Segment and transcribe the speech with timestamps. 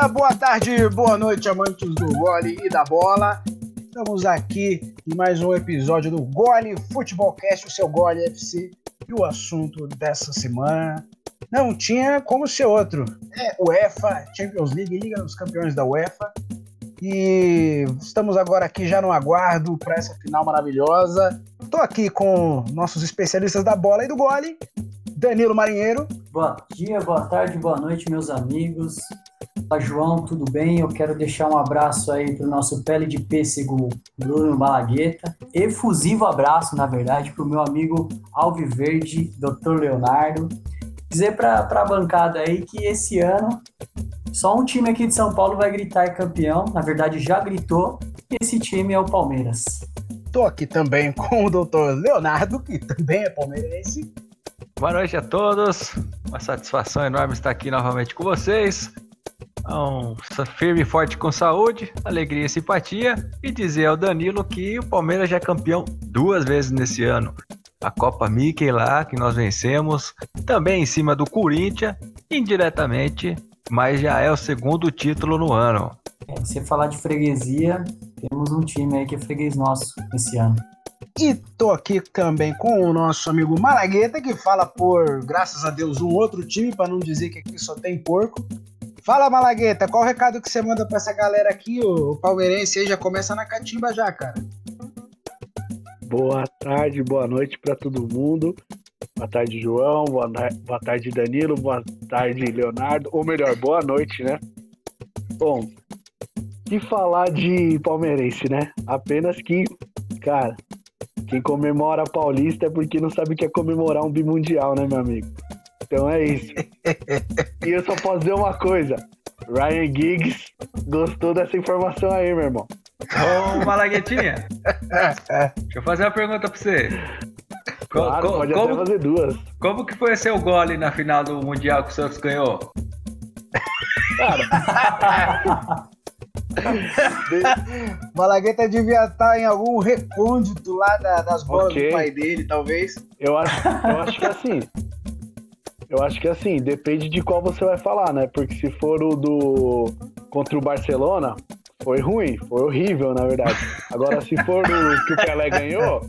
[0.00, 3.42] dia, boa tarde, boa noite, amantes do gole e da bola.
[3.76, 8.70] Estamos aqui em mais um episódio do Gole Futebolcast, o seu Gole FC.
[9.06, 11.06] E o assunto dessa semana
[11.52, 13.04] não tinha como ser outro.
[13.36, 16.32] É UEFA, Champions League, Liga dos Campeões da UEFA.
[17.02, 21.42] E estamos agora aqui já no aguardo para essa final maravilhosa.
[21.62, 24.56] Estou aqui com nossos especialistas da bola e do gole,
[25.14, 26.08] Danilo Marinheiro.
[26.32, 28.96] Boa dia, boa tarde, boa noite, meus amigos.
[29.72, 30.80] Olá, João, tudo bem?
[30.80, 33.88] Eu quero deixar um abraço aí para o nosso pele de pêssego
[34.18, 35.36] Bruno Balagueta.
[35.54, 39.78] Efusivo abraço, na verdade, para o meu amigo Alviverde, Dr.
[39.78, 40.48] Leonardo.
[41.08, 43.62] Dizer para a bancada aí que esse ano
[44.32, 46.64] só um time aqui de São Paulo vai gritar é campeão.
[46.74, 48.00] Na verdade, já gritou.
[48.28, 49.82] E esse time é o Palmeiras.
[50.26, 54.12] Estou aqui também com o doutor Leonardo, que também é palmeirense.
[54.80, 55.94] Boa noite a todos.
[56.26, 58.92] Uma satisfação enorme estar aqui novamente com vocês.
[59.68, 60.16] Um,
[60.56, 63.14] firme e forte com saúde, alegria e simpatia.
[63.42, 67.34] E dizer ao Danilo que o Palmeiras já é campeão duas vezes nesse ano.
[67.82, 70.14] A Copa Mickey lá, que nós vencemos.
[70.46, 71.96] Também em cima do Corinthians,
[72.30, 73.36] indiretamente
[73.70, 75.96] mas já é o segundo título no ano.
[76.26, 77.84] É, se falar de freguesia,
[78.20, 80.56] temos um time aí que é freguês nosso esse ano.
[81.18, 86.00] E tô aqui também com o nosso amigo Malagueta, que fala por, graças a Deus,
[86.00, 88.46] um outro time, para não dizer que aqui só tem porco.
[89.02, 91.80] Fala, Malagueta, qual o recado que você manda para essa galera aqui?
[91.82, 94.34] O palmeirense aí já começa na catimba já, cara.
[96.06, 98.54] Boa tarde, boa noite para todo mundo.
[99.16, 100.04] Boa tarde, João.
[100.04, 101.54] Boa, boa tarde, Danilo.
[101.54, 103.08] Boa tarde, Leonardo.
[103.12, 104.38] Ou melhor, boa noite, né?
[105.34, 105.66] Bom,
[106.66, 108.70] que falar de palmeirense, né?
[108.86, 109.64] Apenas que,
[110.20, 110.54] cara,
[111.26, 114.98] quem comemora Paulista é porque não sabe o que é comemorar um bimundial, né, meu
[114.98, 115.28] amigo?
[115.90, 116.54] Então é isso.
[117.66, 118.94] e eu só posso dizer uma coisa.
[119.48, 120.44] Ryan Giggs
[120.86, 122.68] gostou dessa informação aí, meu irmão.
[123.02, 124.46] Ô, Malaguetinha.
[125.56, 126.90] deixa eu fazer uma pergunta pra você.
[127.88, 129.36] Claro, Co pode como, até fazer duas.
[129.58, 132.60] Como que foi seu gole na final do Mundial que o Santos ganhou?
[134.16, 135.88] Cara.
[138.14, 141.88] Malagueta devia estar em algum recôndito lá da, das bolas okay.
[141.88, 142.94] do pai dele, talvez.
[143.18, 144.60] Eu acho, eu acho que assim.
[145.90, 148.28] Eu acho que assim, depende de qual você vai falar, né?
[148.32, 149.92] Porque se for o do
[150.30, 151.34] contra o Barcelona,
[151.82, 153.58] foi ruim, foi horrível, na verdade.
[153.92, 156.08] Agora, se for o que o Pelé ganhou,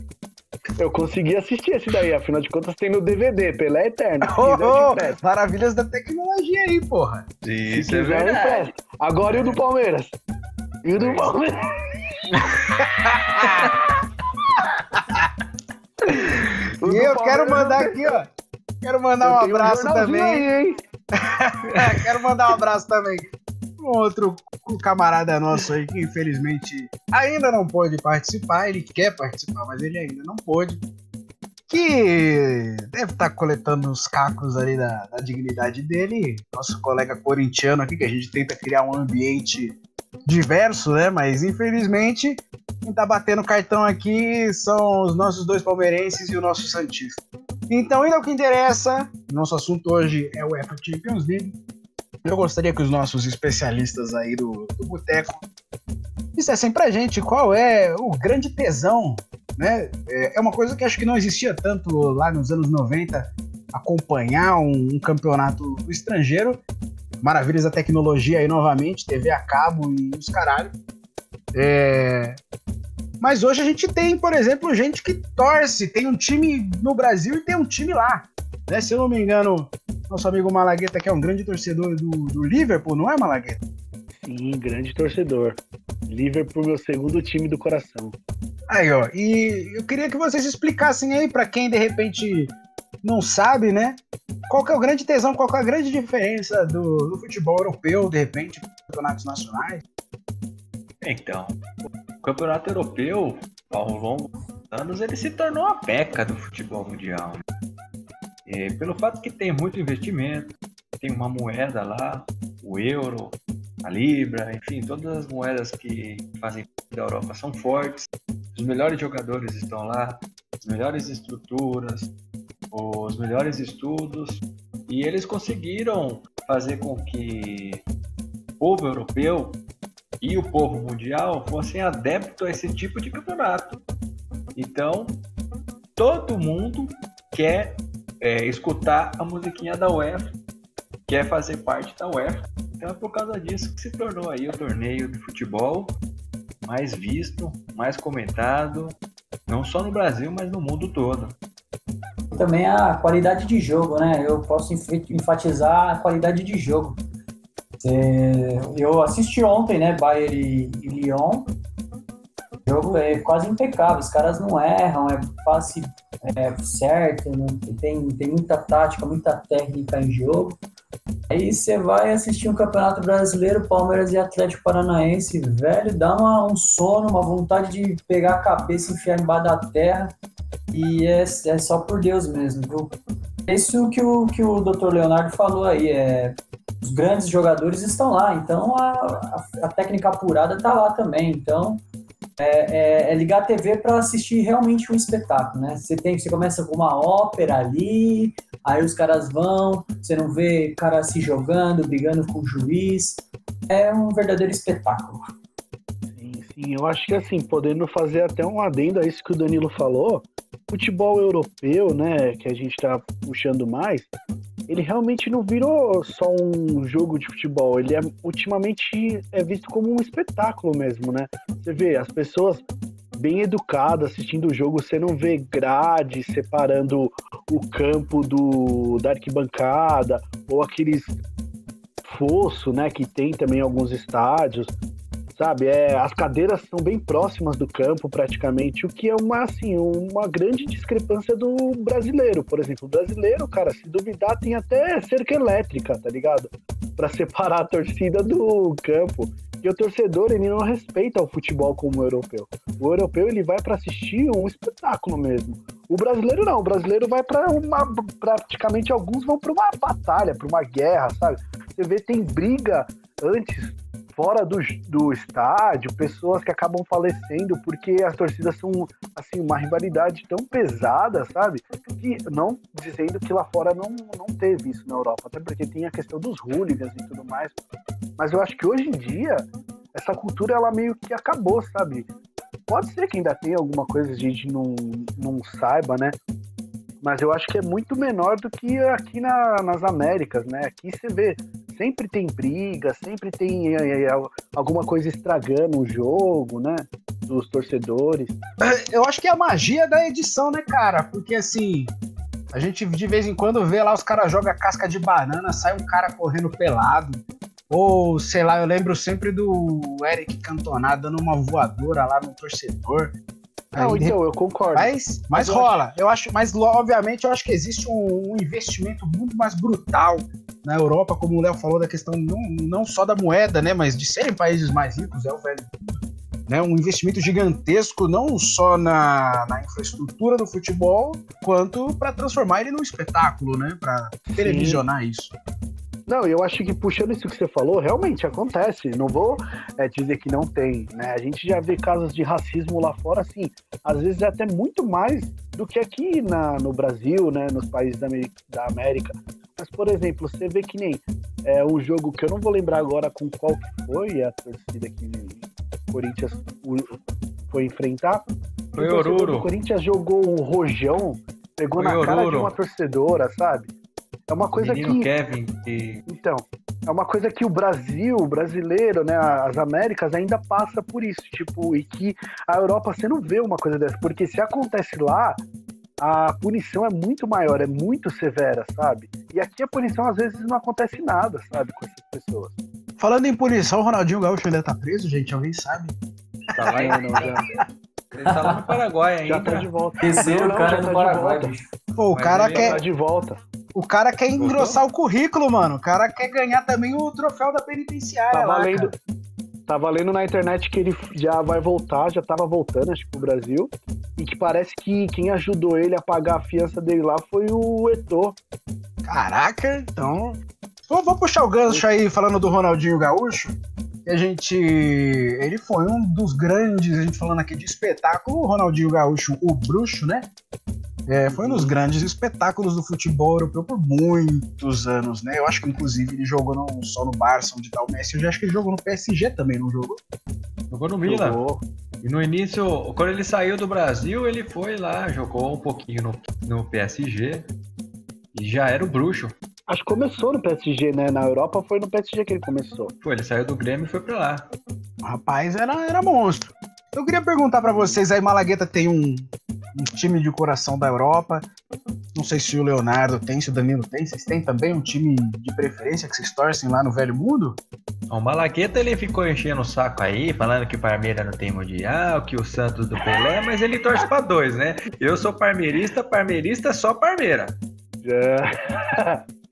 [0.78, 4.24] eu consegui assistir esse daí, afinal de contas tem no DVD, Pelé Eterno.
[4.38, 7.26] Oh, oh, maravilhas da tecnologia aí, porra.
[7.44, 8.72] Isso se é verdade.
[9.00, 10.08] Agora e o do Palmeiras?
[10.84, 11.58] E o do Palmeiras?
[16.92, 18.24] e eu quero mandar aqui, ó.
[18.82, 20.22] Quero mandar eu um abraço um também.
[20.22, 20.76] Aí,
[22.02, 23.16] quero mandar um abraço também
[23.82, 24.36] um outro
[24.80, 28.68] camarada nosso aí que infelizmente ainda não pôde participar.
[28.68, 30.78] Ele quer participar, mas ele ainda não pôde.
[31.68, 36.36] Que deve estar tá coletando os cacos ali da, da dignidade dele.
[36.54, 39.76] Nosso colega corintiano aqui, que a gente tenta criar um ambiente
[40.26, 41.10] diverso, né?
[41.10, 42.36] Mas infelizmente
[42.80, 47.22] quem tá batendo cartão aqui são os nossos dois palmeirenses e o nosso Santista.
[47.70, 51.52] Então, ainda o que interessa, nosso assunto hoje é o UEFA Champions League.
[52.24, 55.40] Eu gostaria que os nossos especialistas aí do, do Boteco
[56.34, 59.16] dissessem pra gente qual é o grande tesão,
[59.56, 59.90] né?
[60.08, 63.34] É, é uma coisa que acho que não existia tanto lá nos anos 90,
[63.72, 66.58] acompanhar um, um campeonato estrangeiro.
[67.20, 70.70] Maravilhas da tecnologia aí novamente, TV a cabo e os caralho.
[71.54, 72.34] É...
[73.22, 77.36] Mas hoje a gente tem, por exemplo, gente que torce, tem um time no Brasil
[77.36, 78.24] e tem um time lá.
[78.68, 78.80] Né?
[78.80, 79.70] Se eu não me engano,
[80.10, 83.64] nosso amigo Malagueta, que é um grande torcedor do, do Liverpool, não é, Malagueta?
[84.24, 85.54] Sim, grande torcedor.
[86.08, 88.10] Liverpool, meu segundo time do coração.
[88.68, 92.48] Aí, ó, e eu queria que vocês explicassem aí para quem de repente
[93.04, 93.94] não sabe, né?
[94.50, 97.56] Qual que é o grande tesão, qual que é a grande diferença do, do futebol
[97.60, 99.84] europeu, de repente, campeonatos nacionais?
[101.04, 101.46] Então,
[101.84, 103.36] o campeonato europeu,
[103.70, 107.32] ao longo dos anos, ele se tornou a peca do futebol mundial.
[108.46, 110.54] É, pelo fato que tem muito investimento,
[111.00, 112.24] tem uma moeda lá,
[112.62, 113.30] o euro,
[113.82, 118.06] a libra, enfim, todas as moedas que fazem parte da Europa são fortes.
[118.56, 120.18] Os melhores jogadores estão lá,
[120.56, 122.12] as melhores estruturas,
[122.70, 124.38] os melhores estudos,
[124.88, 127.72] e eles conseguiram fazer com que
[128.50, 129.50] o povo europeu
[130.22, 133.82] e o povo mundial fossem adeptos a esse tipo de campeonato.
[134.56, 135.04] Então,
[135.96, 136.86] todo mundo
[137.32, 137.74] quer
[138.20, 140.32] é, escutar a musiquinha da UEFA,
[141.08, 142.48] quer fazer parte da UEFA.
[142.76, 145.86] Então é por causa disso que se tornou aí o torneio de futebol
[146.66, 148.88] mais visto, mais comentado,
[149.46, 151.28] não só no Brasil, mas no mundo todo.
[152.38, 154.24] Também a qualidade de jogo, né?
[154.26, 156.96] Eu posso enfatizar a qualidade de jogo.
[157.86, 161.44] É, eu assisti ontem, né, Bayern e Lyon.
[162.52, 165.82] O jogo é quase impecável, os caras não erram, é passe
[166.36, 167.30] é, certo,
[167.80, 170.56] tem, tem muita tática, muita técnica em jogo.
[171.28, 176.56] Aí você vai assistir um Campeonato Brasileiro, Palmeiras e Atlético Paranaense, velho, dá uma, um
[176.56, 180.08] sono, uma vontade de pegar a cabeça e enfiar embaixo da terra.
[180.72, 182.90] E é, é só por Deus mesmo, viu?
[183.48, 184.92] Isso que o, que o Dr.
[184.92, 186.34] Leonardo falou aí, é,
[186.82, 191.30] os grandes jogadores estão lá, então a, a, a técnica apurada está lá também.
[191.30, 191.76] Então
[192.38, 195.76] é, é, é ligar a TV para assistir realmente um espetáculo, né?
[195.76, 198.34] Você tem, você começa com uma ópera ali,
[198.64, 203.16] aí os caras vão, você não vê cara se jogando, brigando com o juiz.
[203.68, 205.20] É um verdadeiro espetáculo.
[206.18, 206.74] Sim, sim.
[206.78, 210.22] Eu acho que assim, podendo fazer até um adendo a isso que o Danilo falou,
[210.68, 214.02] futebol europeu, né, que a gente está puxando mais,
[214.68, 219.92] ele realmente não virou só um jogo de futebol, ele é ultimamente é visto como
[219.92, 221.26] um espetáculo mesmo, né?
[221.48, 222.62] Você vê as pessoas
[223.18, 227.10] bem educadas assistindo o jogo, você não vê grade separando
[227.50, 230.20] o campo do da arquibancada
[230.50, 231.04] ou aqueles
[232.18, 234.66] fosso, né, que tem também alguns estádios
[235.42, 235.66] sabe?
[235.66, 240.28] É, as cadeiras são bem próximas do campo, praticamente, o que é uma, assim, uma
[240.28, 242.86] grande discrepância do brasileiro, por exemplo.
[242.86, 246.48] O brasileiro, cara, se duvidar, tem até cerca elétrica, tá ligado?
[246.94, 249.28] Para separar a torcida do campo.
[249.64, 252.48] E o torcedor, ele não respeita o futebol como o europeu.
[252.80, 255.56] O europeu, ele vai para assistir um espetáculo mesmo.
[255.88, 257.94] O brasileiro não, o brasileiro vai para uma.
[258.18, 261.40] Praticamente alguns vão para uma batalha, para uma guerra, sabe?
[261.68, 262.86] Você vê, tem briga
[263.22, 263.72] antes
[264.22, 268.70] fora do, do estádio, pessoas que acabam falecendo porque as torcidas são,
[269.16, 271.60] assim, uma rivalidade tão pesada, sabe?
[271.98, 275.86] Que, não dizendo que lá fora não, não teve isso na Europa, até porque tem
[275.86, 277.50] a questão dos hooligans e tudo mais.
[278.16, 279.36] Mas eu acho que hoje em dia,
[279.92, 282.06] essa cultura, ela meio que acabou, sabe?
[282.64, 284.76] Pode ser que ainda tenha alguma coisa que a gente não,
[285.18, 286.12] não saiba, né?
[287.02, 290.66] Mas eu acho que é muito menor do que aqui na, nas Américas, né?
[290.66, 291.36] Aqui você vê,
[291.76, 294.08] sempre tem briga, sempre tem é, é,
[294.54, 296.76] alguma coisa estragando o jogo, né?
[297.26, 298.28] Dos torcedores.
[298.92, 301.02] Eu acho que é a magia da edição, né, cara?
[301.02, 301.86] Porque assim,
[302.52, 305.74] a gente de vez em quando vê lá os caras jogam casca de banana, sai
[305.74, 307.18] um cara correndo pelado.
[307.68, 313.10] Ou, sei lá, eu lembro sempre do Eric Cantona dando uma voadora lá no torcedor.
[313.74, 314.74] Não, Aí, então, eu concordo.
[314.74, 315.84] Mas, mas, mas rola.
[315.84, 316.00] Acho...
[316.00, 320.18] Eu acho, mas obviamente eu acho que existe um, um, investimento muito mais brutal
[320.64, 323.72] na Europa, como o Léo falou, da questão não, não só da moeda, né?
[323.72, 325.64] Mas de serem países mais ricos, é o velho.
[326.48, 332.72] Né, um investimento gigantesco, não só na, na infraestrutura do futebol, quanto para transformar ele
[332.72, 333.76] num espetáculo, né?
[333.80, 335.30] Para televisionar isso.
[336.06, 338.90] Não, eu acho que puxando isso que você falou, realmente acontece.
[338.96, 339.36] Não vou
[339.78, 341.12] é, dizer que não tem, né?
[341.12, 343.50] A gente já vê casos de racismo lá fora, assim,
[343.84, 345.20] às vezes é até muito mais
[345.56, 347.46] do que aqui na, no Brasil, né?
[347.52, 349.12] Nos países da América, da América.
[349.58, 350.94] Mas, por exemplo, você vê que nem
[351.44, 354.90] é, um jogo que eu não vou lembrar agora com qual que foi a torcida
[354.90, 355.10] que
[355.88, 356.32] o Corinthians
[357.50, 358.24] foi enfrentar.
[358.74, 359.36] Foi o Oruro.
[359.36, 361.16] O Corinthians jogou um rojão,
[361.54, 363.81] pegou foi na cara de uma torcedora, sabe?
[364.28, 365.02] É uma coisa Menino que.
[365.02, 365.46] Kevin.
[365.66, 366.04] E...
[366.10, 366.36] Então,
[366.86, 371.22] é uma coisa que o Brasil, o brasileiro, né, as Américas ainda passa por isso,
[371.32, 372.14] tipo, e que
[372.46, 375.34] a Europa você não vê uma coisa dessa, porque se acontece lá,
[376.00, 379.08] a punição é muito maior, é muito severa, sabe?
[379.32, 382.52] E aqui a punição às vezes não acontece nada, sabe, com essas pessoas.
[382.98, 385.34] Falando em punição, o Ronaldinho Gaúcho ainda tá preso, gente?
[385.34, 385.88] Alguém sabe?
[386.56, 387.68] Tá lá, não, já.
[388.14, 389.28] Ele tá lá no Paraguai ainda.
[389.28, 390.00] Já tá de volta.
[390.00, 391.40] Terceiro cara no tá Paraguai,
[391.94, 392.72] Pô, o cara quer.
[392.72, 393.36] Tá de volta.
[393.74, 395.76] O cara quer engrossar o currículo, mano.
[395.76, 398.40] O cara quer ganhar também o troféu da penitenciária.
[398.40, 399.14] Tá valendo, lá,
[399.66, 403.20] tá valendo na internet que ele já vai voltar, já tava voltando, acho que pro
[403.20, 403.70] Brasil.
[404.18, 407.88] E que parece que quem ajudou ele a pagar a fiança dele lá foi o
[407.90, 408.34] Etor.
[409.04, 410.32] Caraca, então.
[410.88, 413.48] Vou, vou puxar o gancho aí falando do Ronaldinho Gaúcho.
[414.06, 414.56] A gente.
[414.56, 419.54] Ele foi um dos grandes, a gente falando aqui de espetáculo, o Ronaldinho Gaúcho, o
[419.54, 420.20] bruxo, né?
[421.08, 425.38] É, foi um dos grandes espetáculos do futebol europeu por muitos anos, né?
[425.38, 428.20] Eu acho que inclusive ele jogou não só no Barça, onde tá o Messi, eu
[428.20, 429.96] já acho que ele jogou no PSG também, não jogou?
[430.70, 431.32] Jogou no Milan.
[432.02, 436.12] E no início, quando ele saiu do Brasil, ele foi lá, jogou um pouquinho no,
[436.46, 437.44] no PSG
[437.80, 437.81] e
[438.40, 439.28] já era o bruxo.
[439.66, 441.10] Acho que começou no PSG, né?
[441.10, 442.88] Na Europa foi no PSG que ele começou.
[443.02, 444.48] Foi, ele saiu do Grêmio e foi pra lá.
[445.00, 446.52] O rapaz era, era monstro.
[446.94, 451.40] Eu queria perguntar para vocês aí, Malagueta tem um, um, time de coração da Europa.
[452.14, 454.04] Não sei se o Leonardo tem, se o Danilo tem.
[454.04, 457.56] Vocês têm também um time de preferência que vocês torcem lá no Velho Mundo?
[458.10, 462.26] O Malagueta ele ficou enchendo o saco aí, falando que o Parmeira não tem mundial,
[462.26, 464.76] que o Santos do Pelé, mas ele torce para dois, né?
[465.00, 467.46] Eu sou parmeirista, parmeirista é só Parmeira.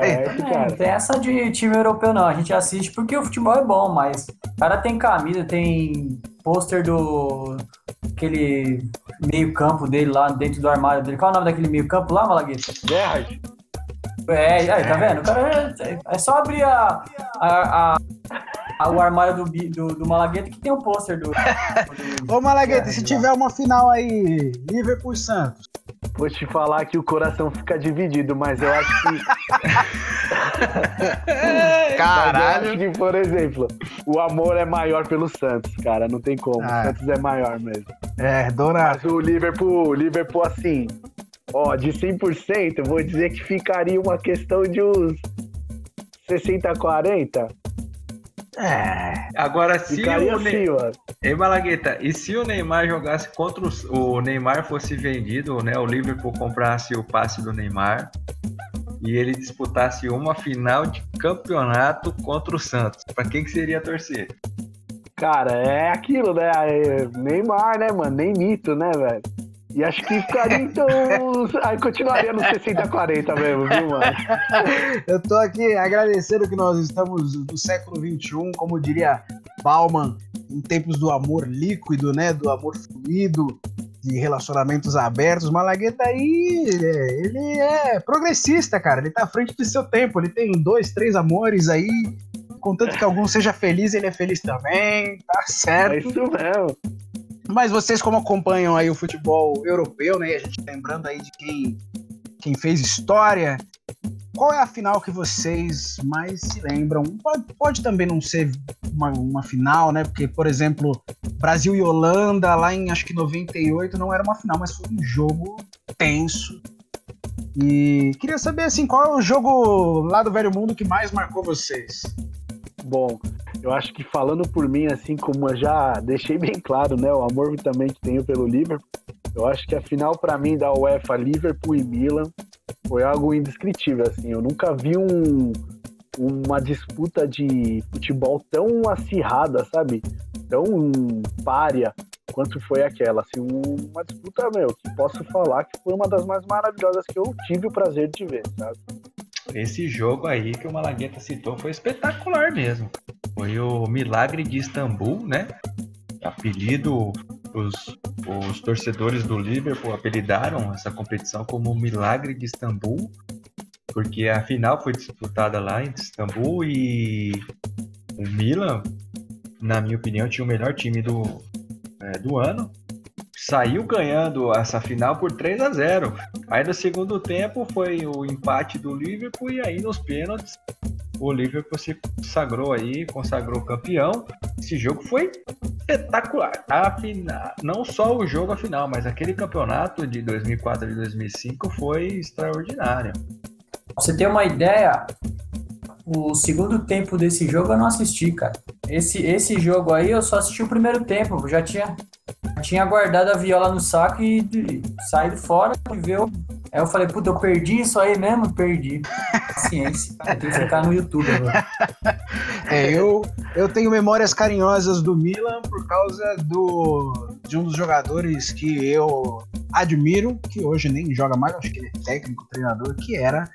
[0.00, 0.70] É.
[0.76, 2.26] tem essa de time europeu, não.
[2.26, 6.82] A gente assiste porque o futebol é bom, mas o cara tem camisa, tem pôster
[6.82, 7.56] do
[8.10, 8.82] aquele
[9.30, 11.18] meio-campo dele lá dentro do armário dele.
[11.18, 12.72] Qual é o nome daquele meio-campo lá, Malagueta?
[12.84, 13.40] Gerrard.
[14.28, 15.20] É, aí, tá vendo?
[15.20, 17.02] O cara é, é só abrir a,
[17.40, 17.96] a,
[18.78, 22.32] a, o armário do, do, do, Malagueta que tem um pôster do, do.
[22.34, 25.68] Ô, Malagueta, se tiver uma final aí, Liverpool Santos,
[26.16, 29.08] Vou te falar que o coração fica dividido, mas eu acho que.
[31.96, 32.66] Caralho!
[32.66, 33.68] eu acho que, por exemplo,
[34.04, 36.08] o amor é maior pelo Santos, cara.
[36.08, 36.62] Não tem como.
[36.62, 36.80] Ah.
[36.80, 37.86] O Santos é maior mesmo.
[38.18, 38.94] É, dona.
[38.94, 40.88] Mas o Liverpool, Liverpool assim,
[41.52, 45.20] ó, de 100%, eu vou dizer que ficaria uma questão de uns
[46.28, 47.48] 60 40.
[48.58, 49.28] É.
[49.36, 50.92] Agora, se Ficaria o assim, mano.
[51.22, 54.16] Ei, Malagueta, e se o Neymar jogasse contra o...
[54.16, 55.78] o Neymar fosse vendido, né?
[55.78, 58.10] O Liverpool comprasse o passe do Neymar
[59.00, 63.04] e ele disputasse uma final de campeonato contra o Santos.
[63.14, 64.26] Para quem que seria torcer?
[65.14, 66.50] Cara, é aquilo, né?
[67.16, 68.16] Neymar, né, mano?
[68.16, 69.22] Nem mito, né, velho?
[69.78, 70.88] E acho que ficaria então.
[71.62, 74.02] Aí continuaria no 60-40 mesmo, viu, mano?
[75.06, 79.22] Eu tô aqui agradecendo que nós estamos no século XXI, como diria
[79.62, 80.18] Bauman,
[80.50, 82.32] em tempos do amor líquido, né?
[82.32, 83.46] Do amor fluido,
[84.02, 85.48] de relacionamentos abertos.
[85.48, 89.00] Malagueta aí, ele é progressista, cara.
[89.00, 90.18] Ele tá à frente do seu tempo.
[90.18, 91.88] Ele tem dois, três amores aí.
[92.60, 95.18] Contanto que algum seja feliz, ele é feliz também.
[95.18, 95.94] Tá certo.
[95.94, 96.97] É isso mesmo.
[97.48, 100.34] Mas vocês, como acompanham aí o futebol europeu, né?
[100.34, 101.78] A gente lembrando aí de quem,
[102.42, 103.56] quem fez história.
[104.36, 107.02] Qual é a final que vocês mais se lembram?
[107.02, 108.52] Pode, pode também não ser
[108.92, 110.04] uma, uma, final, né?
[110.04, 110.92] Porque, por exemplo,
[111.40, 115.02] Brasil e Holanda, lá em acho que 98, não era uma final, mas foi um
[115.02, 115.56] jogo
[115.96, 116.60] tenso.
[117.56, 121.42] E queria saber, assim, qual é o jogo lá do Velho Mundo que mais marcou
[121.42, 122.02] vocês?
[122.84, 123.18] Bom,
[123.62, 127.22] eu acho que falando por mim, assim como eu já deixei bem claro, né, o
[127.22, 128.88] amor também que tenho pelo Liverpool,
[129.34, 132.24] eu acho que a final para mim da UEFA Liverpool e Milan
[132.86, 134.32] foi algo indescritível, assim.
[134.32, 135.52] Eu nunca vi um,
[136.18, 140.02] uma disputa de futebol tão acirrada, sabe?
[140.48, 140.64] Tão
[141.44, 141.94] párea
[142.32, 143.22] quanto foi aquela.
[143.22, 147.34] Assim, uma disputa, meu, que posso falar que foi uma das mais maravilhosas que eu
[147.46, 148.78] tive o prazer de ver, sabe?
[149.54, 152.90] Esse jogo aí que o Malagueta citou foi espetacular mesmo.
[153.34, 155.48] Foi o Milagre de Istambul, né?
[156.22, 157.12] Apelido,
[157.54, 163.10] os, os torcedores do Liverpool apelidaram essa competição como Milagre de Istambul,
[163.86, 167.32] porque a final foi disputada lá em Istambul e
[168.16, 168.82] o Milan,
[169.60, 171.22] na minha opinião, tinha o melhor time do,
[172.00, 172.70] é, do ano
[173.48, 176.14] saiu ganhando essa final por 3 a 0.
[176.48, 180.58] Aí no segundo tempo foi o empate do Liverpool e aí nos pênaltis
[181.18, 184.26] o Liverpool se consagrou aí, consagrou campeão.
[184.58, 185.32] Esse jogo foi
[185.80, 186.52] espetacular.
[186.70, 191.70] A final, não só o jogo a final, mas aquele campeonato de 2004 e 2005
[191.70, 193.12] foi extraordinário.
[193.96, 195.06] Você tem uma ideia?
[196.06, 198.52] O segundo tempo desse jogo eu não assisti, cara.
[198.88, 201.96] Esse, esse jogo aí eu só assisti o primeiro tempo, já tinha
[202.58, 206.20] tinha guardado a viola no saco e, e saído fora e ver.
[206.70, 208.52] Aí eu falei, puta, eu perdi isso aí mesmo?
[208.52, 209.00] Perdi.
[209.54, 210.14] Paciência.
[210.24, 211.66] Tenho que ficar no YouTube agora.
[212.70, 213.22] É, eu,
[213.56, 219.42] eu tenho memórias carinhosas do Milan por causa do, de um dos jogadores que eu
[219.72, 223.48] admiro, que hoje nem joga mais, acho que ele é técnico, treinador, que era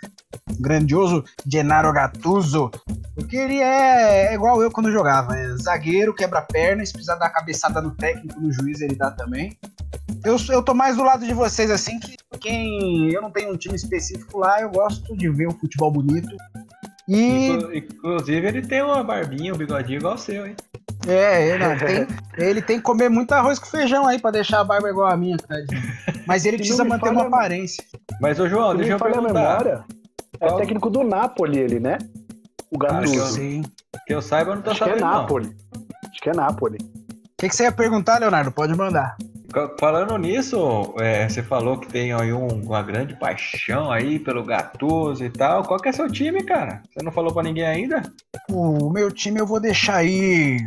[0.49, 2.71] o grandioso Gennaro Gattuso,
[3.15, 7.81] porque ele é, é igual eu quando jogava, é zagueiro, quebra-perna, se precisar dar cabeçada
[7.81, 9.57] no técnico, no juiz, ele dá também.
[10.23, 13.57] Eu, eu tô mais do lado de vocês, assim, que quem eu não tenho um
[13.57, 16.35] time específico lá, eu gosto de ver um futebol bonito.
[17.07, 17.49] E...
[17.73, 20.55] Inclusive, ele tem uma barbinha, um bigodinho igual o seu, hein?
[21.05, 22.07] É, ele, não, tem,
[22.37, 25.17] ele tem que comer muito arroz com feijão aí pra deixar a barba igual a
[25.17, 25.81] minha, tadinho.
[26.25, 27.83] Mas ele precisa manter uma aparência.
[28.21, 29.33] Mas, ô João, deixa eu perguntar.
[29.33, 29.83] memória,
[30.39, 30.59] é Qual?
[30.59, 31.97] técnico do Napoli ele, né?
[32.71, 33.33] O Gattuso.
[33.33, 33.63] Sim.
[34.07, 35.55] Que eu saiba, eu não tô Acho sabendo, que é Napoli.
[36.09, 36.77] Acho que é Napoli.
[36.77, 38.51] O que, que você ia perguntar, Leonardo?
[38.51, 39.17] Pode mandar.
[39.79, 45.23] Falando nisso, é, você falou que tem aí um, uma grande paixão aí pelo Gattuso
[45.23, 45.63] e tal.
[45.63, 46.81] Qual que é seu time, cara?
[46.89, 48.01] Você não falou para ninguém ainda?
[48.49, 50.57] O meu time eu vou deixar aí.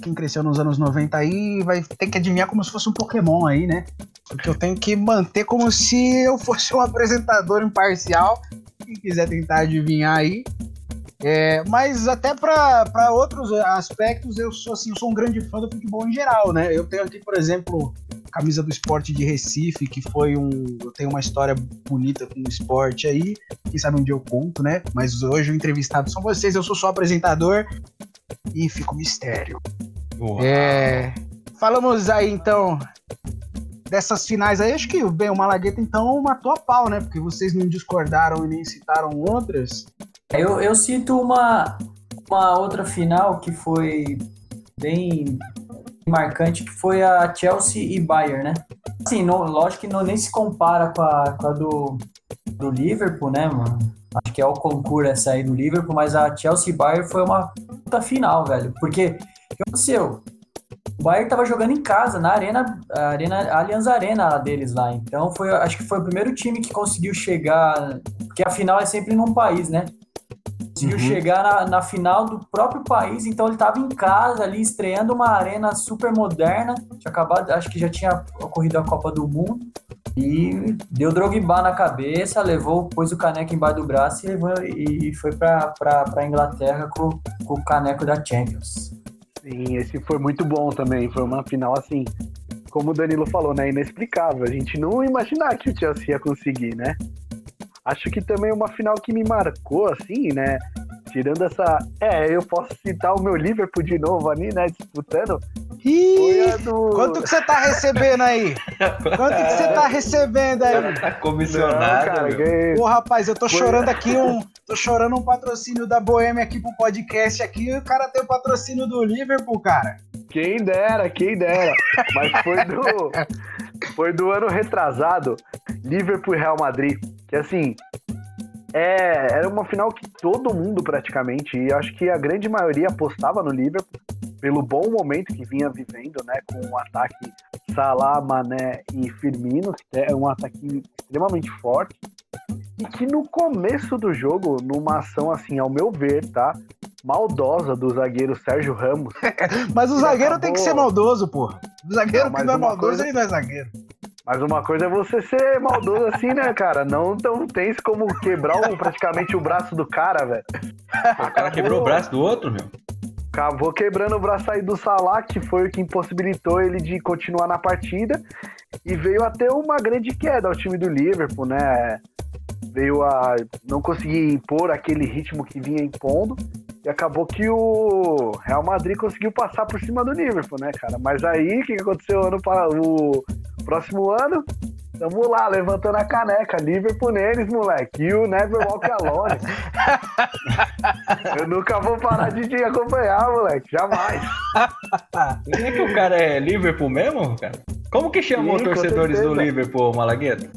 [0.00, 3.46] Quem cresceu nos anos 90 aí vai ter que adivinhar como se fosse um Pokémon
[3.46, 3.84] aí, né?
[4.28, 8.40] Porque eu tenho que manter como se eu fosse um apresentador imparcial.
[8.84, 10.44] Quem quiser tentar adivinhar aí,
[11.22, 15.70] é, mas até para outros aspectos, eu sou assim, eu sou um grande fã do
[15.70, 16.74] futebol em geral, né?
[16.74, 17.92] Eu tenho aqui, por exemplo,
[18.32, 20.50] camisa do esporte de Recife, que foi um.
[20.82, 21.54] Eu tenho uma história
[21.88, 23.34] bonita com o esporte aí.
[23.68, 24.82] Quem sabe um dia eu conto, né?
[24.94, 27.66] Mas hoje o entrevistado são vocês, eu sou só apresentador
[28.54, 29.60] e fico mistério.
[30.42, 31.12] É,
[31.58, 32.78] falamos aí então
[33.90, 37.00] dessas finais aí, acho que bem, o Malagueta então matou a pau, né?
[37.00, 39.84] Porque vocês não discordaram e nem citaram outras.
[40.32, 41.76] Eu, eu cito uma,
[42.30, 44.16] uma outra final que foi
[44.80, 45.38] bem
[46.06, 48.54] marcante, que foi a Chelsea e Bayern, né?
[49.04, 51.98] Assim, não, lógico que não, nem se compara com a, com a do,
[52.52, 53.78] do Liverpool, né, mano?
[54.14, 57.22] Acho que é o concurso essa aí do Liverpool, mas a Chelsea e Bayern foi
[57.22, 57.48] uma
[57.84, 58.72] puta final, velho.
[58.80, 60.20] Porque o que aconteceu?
[60.98, 64.92] O Bayern tava jogando em casa, na arena, arena Allianz Arena deles lá.
[64.92, 68.86] Então foi, acho que foi o primeiro time que conseguiu chegar, porque a final é
[68.86, 69.86] sempre num país, né?
[70.80, 71.02] conseguiu uhum.
[71.02, 75.28] chegar na, na, final do próprio país, então ele estava em casa ali estreando uma
[75.28, 79.60] arena super moderna, tinha acabado, acho que já tinha ocorrido a Copa do Mundo,
[80.16, 85.14] e deu Drogba na cabeça, levou, pôs o caneco embaixo do braço e, levou, e
[85.14, 85.74] foi para
[86.16, 87.10] a Inglaterra com,
[87.44, 88.99] com o caneco da Champions.
[89.42, 92.04] Sim, esse foi muito bom também, foi uma final assim,
[92.70, 96.76] como o Danilo falou, né, inexplicável, a gente não imaginar que o Chelsea ia conseguir,
[96.76, 96.94] né?
[97.84, 100.58] Acho que também uma final que me marcou, assim, né?
[101.10, 101.78] Tirando essa.
[102.00, 104.66] É, eu posso citar o meu Liverpool de novo ali, né?
[104.66, 105.38] Disputando.
[105.84, 106.90] Ih, do...
[106.90, 108.54] Quanto que você tá recebendo aí?
[109.16, 110.94] Quanto que você tá recebendo aí?
[110.94, 112.06] Tá comissionado.
[112.06, 112.74] Não, cara, que...
[112.76, 113.58] Pô, rapaz, eu tô Foi...
[113.58, 114.40] chorando aqui um.
[114.66, 117.70] Tô chorando um patrocínio da Boêmia aqui pro podcast aqui.
[117.70, 119.96] E o cara tem o patrocínio do Liverpool, cara.
[120.28, 121.74] Quem dera, quem dera.
[122.14, 123.10] Mas foi do.
[123.94, 125.36] Foi do ano retrasado,
[125.82, 126.98] Liverpool e Real Madrid.
[127.28, 127.74] Que assim,
[128.72, 133.42] é, era uma final que todo mundo praticamente, e acho que a grande maioria apostava
[133.42, 134.00] no Liverpool,
[134.40, 137.32] pelo bom momento que vinha vivendo, né, com o ataque
[137.74, 141.98] Salah, Mané e Firmino, que é um ataque extremamente forte,
[142.78, 146.54] e que no começo do jogo, numa ação assim, ao meu ver, tá,
[147.04, 149.12] maldosa do zagueiro Sérgio Ramos.
[149.74, 150.40] mas o zagueiro acabou...
[150.40, 151.52] tem que ser maldoso, pô.
[151.88, 153.02] O zagueiro não, que não é maldoso, coisa...
[153.02, 153.70] ele não é zagueiro.
[154.32, 156.84] Mas uma coisa é você ser maldoso assim, né, cara?
[156.84, 160.44] Não tão tenso como quebrar praticamente o braço do cara, velho.
[161.18, 162.62] O cara quebrou o braço do outro, meu?
[163.32, 167.48] Acabou quebrando o braço aí do Salah, que foi o que impossibilitou ele de continuar
[167.48, 168.22] na partida.
[168.86, 172.00] E veio a ter uma grande queda ao time do Liverpool, né?
[172.72, 173.36] Veio a
[173.68, 176.36] não conseguir impor aquele ritmo que vinha impondo.
[176.84, 180.98] E acabou que o Real Madrid conseguiu passar por cima do Liverpool, né, cara?
[180.98, 182.38] Mas aí, o que aconteceu ano
[182.82, 183.24] o
[183.64, 184.44] próximo ano?
[184.98, 186.58] Tamo lá, levantando a caneca.
[186.58, 188.02] Liverpool neles, moleque.
[188.02, 189.38] E o Never Walk Alone.
[191.40, 193.66] Eu nunca vou parar de te acompanhar, moleque.
[193.72, 194.20] Jamais.
[195.50, 197.58] Quem é que o cara é Liverpool mesmo, cara?
[197.90, 200.50] Como que chamou Sim, torcedores do Liverpool, Malagueta?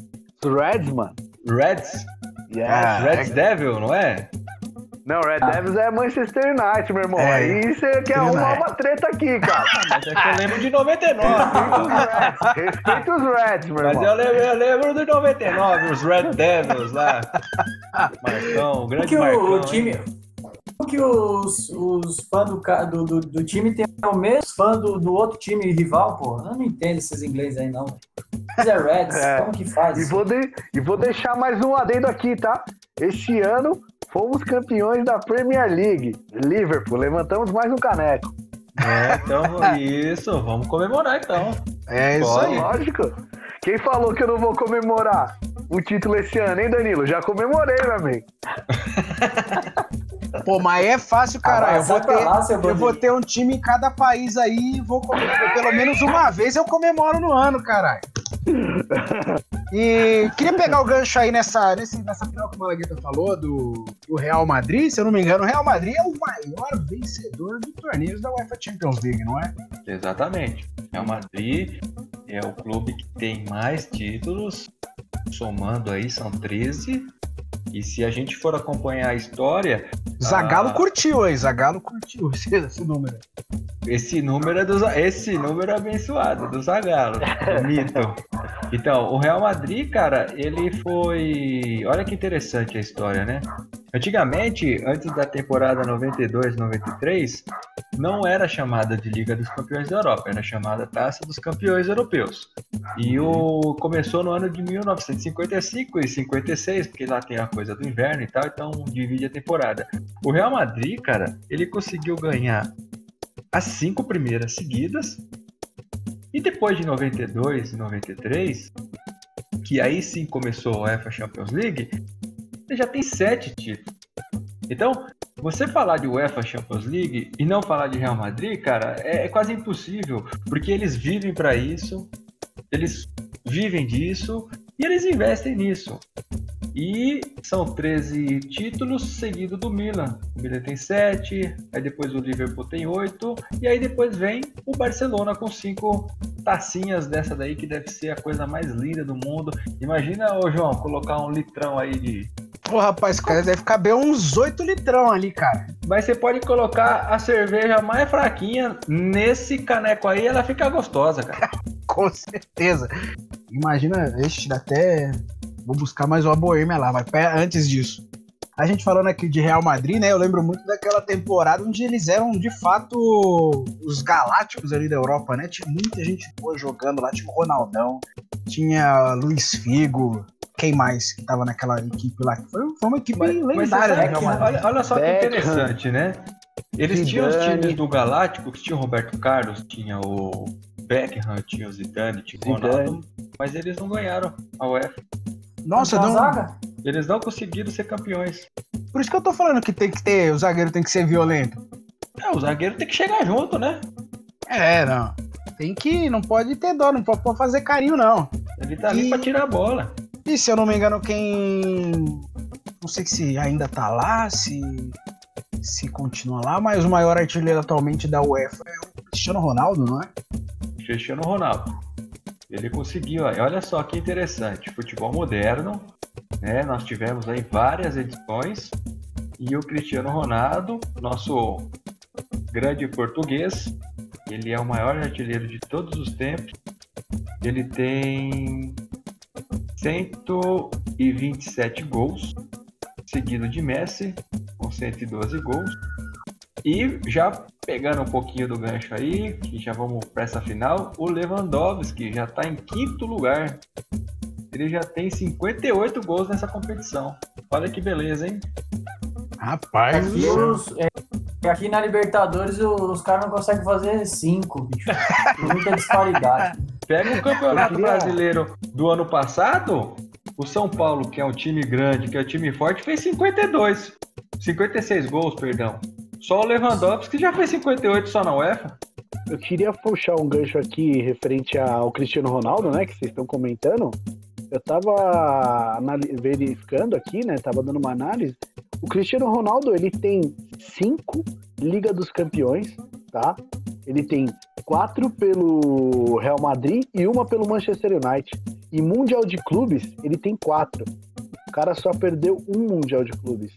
[0.44, 1.14] Reds, mano.
[1.48, 2.06] Reds?
[2.54, 2.68] Yes.
[2.68, 3.34] Ah, Reds é...
[3.34, 4.28] Devil, não é?
[5.04, 5.50] Não, Red ah.
[5.50, 7.20] Devils é Manchester United, meu irmão.
[7.20, 7.34] É.
[7.34, 9.64] Aí você quer arrumar uma treta aqui, cara.
[9.90, 11.28] Mas é que eu lembro de 99.
[12.56, 13.94] Respeita os Reds, meu irmão.
[13.94, 17.20] Mas eu lembro, eu lembro de 99, os Red Devils lá.
[18.22, 19.52] Marcão, o grande que Marcão.
[19.52, 20.00] O time,
[20.88, 22.48] que os, os fãs
[22.90, 26.38] do, do, do, time tem o mesmo fã do, do outro time rival, pô?
[26.38, 27.84] Eu não entendo esses ingleses aí, não.
[28.58, 29.40] É Reds, é.
[29.40, 29.98] como que faz?
[29.98, 32.64] E vou, de, e vou deixar mais um adendo aqui, tá?
[33.00, 33.82] Este ano
[34.14, 36.14] Fomos campeões da Premier League.
[36.32, 38.32] Liverpool, levantamos mais um caneco.
[38.80, 39.42] É, então
[39.76, 41.50] isso, vamos comemorar então.
[41.88, 42.46] É isso Pode.
[42.46, 42.60] aí.
[42.60, 43.12] Lógico.
[43.60, 45.36] Quem falou que eu não vou comemorar
[45.68, 47.04] o título esse ano, hein, Danilo?
[47.04, 48.24] Já comemorei, meu amigo.
[50.44, 51.72] Pô, mas é fácil, cara.
[51.72, 54.80] Ah, eu, vou ter, lá, eu vou ter um time em cada país aí e
[54.80, 55.54] vou comemorar.
[55.54, 58.00] Pelo menos uma vez eu comemoro no ano, caralho.
[59.72, 63.84] E queria pegar o gancho aí nessa, nessa, nessa final que o Malagueta falou, do,
[64.06, 64.90] do, Real Madrid.
[64.90, 68.30] Se eu não me engano, o Real Madrid é o maior vencedor de torneios da
[68.30, 69.52] UEFA Champions League, não é?
[69.86, 70.68] Exatamente.
[70.78, 71.80] O Real Madrid
[72.28, 74.68] é o clube que tem mais títulos,
[75.32, 77.06] somando aí, são 13.
[77.74, 79.90] E se a gente for acompanhar a história.
[80.22, 80.72] Zagalo a...
[80.72, 83.18] curtiu aí, Zagalo curtiu esse, esse número.
[83.84, 87.18] esse número é do, esse número é abençoado do Zagallo,
[87.66, 88.14] mito.
[88.72, 93.40] Então, o Real Madrid, cara, ele foi, olha que interessante a história, né?
[93.94, 97.44] Antigamente, antes da temporada 92-93,
[97.96, 102.48] não era chamada de Liga dos Campeões da Europa, era chamada Taça dos Campeões Europeus.
[102.98, 107.86] E o começou no ano de 1955 e 56, porque lá tem a coisa do
[107.86, 109.86] inverno e tal, então divide a temporada.
[110.26, 112.74] O Real Madrid, cara, ele conseguiu ganhar
[113.52, 115.18] as cinco primeiras seguidas.
[116.32, 118.72] E depois de 92 e 93,
[119.64, 121.88] que aí sim começou a UEFA Champions League,
[122.68, 123.98] ele já tem sete títulos.
[124.70, 129.26] Então, você falar de UEFA Champions League e não falar de Real Madrid, cara, é,
[129.26, 132.08] é quase impossível, porque eles vivem para isso,
[132.72, 133.08] eles
[133.44, 134.48] vivem disso
[134.78, 135.98] e eles investem nisso.
[136.74, 140.18] E são 13 títulos seguido do Milan.
[140.36, 144.76] O Milan tem 7, aí depois o Liverpool tem 8, e aí depois vem o
[144.76, 146.10] Barcelona com 5
[146.44, 149.52] tacinhas dessa daí, que deve ser a coisa mais linda do mundo.
[149.80, 152.28] Imagina, ô João, colocar um litrão aí de.
[152.64, 155.66] Pô, rapaz, cara, deve caber uns 8 litrão ali, cara.
[155.86, 161.50] Mas você pode colocar a cerveja mais fraquinha nesse caneco aí, ela fica gostosa, cara.
[161.86, 162.88] com certeza.
[163.50, 165.12] Imagina, este até
[165.66, 168.06] Vou buscar mais uma boêmia lá, mas antes disso.
[168.56, 170.12] A gente falando aqui de Real Madrid, né?
[170.12, 175.36] Eu lembro muito daquela temporada onde eles eram de fato os galácticos ali da Europa,
[175.36, 175.48] né?
[175.48, 177.98] Tinha muita gente boa jogando lá, tinha o Ronaldão,
[178.46, 180.24] tinha Luiz Figo,
[180.56, 182.36] quem mais que tava naquela equipe lá?
[182.50, 184.38] Foi, foi uma equipe mas, lendária, mas né?
[184.40, 186.12] Olha, olha só Beckham, que interessante, né?
[186.76, 187.10] Eles Zidane.
[187.10, 190.44] tinham os times do Galáctico, que tinha o Roberto Carlos, tinha o
[190.82, 193.04] Beckham, tinha o Zidane, tinha o Ronaldo,
[193.38, 195.02] mas eles não ganharam a UEFA.
[195.64, 196.56] Nossa, não.
[196.84, 198.46] Eles não conseguiram ser campeões.
[198.92, 201.06] Por isso que eu tô falando que tem que ter, o zagueiro tem que ser
[201.06, 201.66] violento.
[202.20, 203.80] É, o zagueiro tem que chegar junto, né?
[204.46, 205.14] É, não.
[205.56, 208.28] Tem que, não pode ter dó, não pode fazer carinho, não.
[208.60, 208.90] Ele tá e...
[208.90, 209.94] ali pra tirar a bola.
[210.26, 211.92] E se eu não me engano, quem.
[212.80, 214.60] Não sei se ainda tá lá, se.
[215.62, 220.00] Se continua lá, mas o maior artilheiro atualmente da UEFA é o Cristiano Ronaldo, não
[220.02, 220.08] é?
[220.84, 221.78] Cristiano Ronaldo.
[222.50, 225.80] Ele conseguiu, olha só que interessante, futebol moderno,
[226.40, 226.62] né?
[226.64, 228.70] Nós tivemos aí várias edições
[229.40, 231.70] e o Cristiano Ronaldo, nosso
[232.52, 233.74] grande português,
[234.30, 236.52] ele é o maior artilheiro de todos os tempos.
[237.42, 238.74] Ele tem
[239.84, 242.34] 127 gols,
[243.06, 244.14] seguido de Messi
[244.56, 245.70] com 112 gols.
[246.64, 247.30] E já
[247.66, 252.24] pegando um pouquinho do gancho aí, que já vamos para essa final, o Lewandowski já
[252.24, 253.58] está em quinto lugar.
[254.54, 257.14] Ele já tem 58 gols nessa competição.
[257.50, 258.40] Olha que beleza, hein?
[259.44, 264.90] Rapaz, aqui, os, é, aqui na Libertadores os, os caras não conseguem fazer cinco, bicho.
[265.36, 266.58] Tem muita disparidade.
[266.88, 267.74] Pega o Campeonato.
[267.74, 269.94] Brasileiro do ano passado,
[270.36, 273.92] o São Paulo, que é um time grande, que é um time forte, fez 52.
[274.40, 275.78] 56 gols, perdão.
[276.20, 278.78] Só o Lewandowski já fez 58 só na UEFA.
[279.30, 282.86] Eu queria puxar um gancho aqui referente ao Cristiano Ronaldo, né?
[282.86, 283.90] Que vocês estão comentando.
[284.50, 285.78] Eu tava
[286.20, 287.36] verificando aqui, né?
[287.36, 288.36] Tava dando uma análise.
[288.84, 291.24] O Cristiano Ronaldo, ele tem cinco
[291.58, 292.76] Liga dos Campeões,
[293.10, 293.34] tá?
[293.86, 294.26] Ele tem
[294.62, 298.30] quatro pelo Real Madrid e uma pelo Manchester United.
[298.70, 300.84] E Mundial de Clubes, ele tem quatro.
[301.48, 303.54] O cara só perdeu um Mundial de Clubes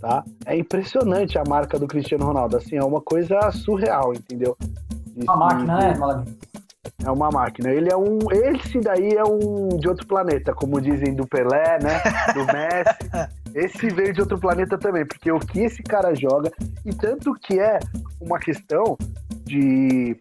[0.00, 0.24] tá?
[0.46, 4.56] É impressionante a marca do Cristiano Ronaldo, assim, é uma coisa surreal, entendeu?
[5.14, 6.38] Uma máquina, né, Malaguinho?
[7.04, 7.70] É uma máquina.
[7.70, 8.18] Ele é um.
[8.30, 12.00] Esse daí é um de outro planeta, como dizem do Pelé, né?
[12.32, 13.32] Do Messi.
[13.54, 16.50] Esse veio de outro planeta também, porque o que esse cara joga,
[16.84, 17.78] e tanto que é
[18.20, 18.96] uma questão
[19.44, 20.16] de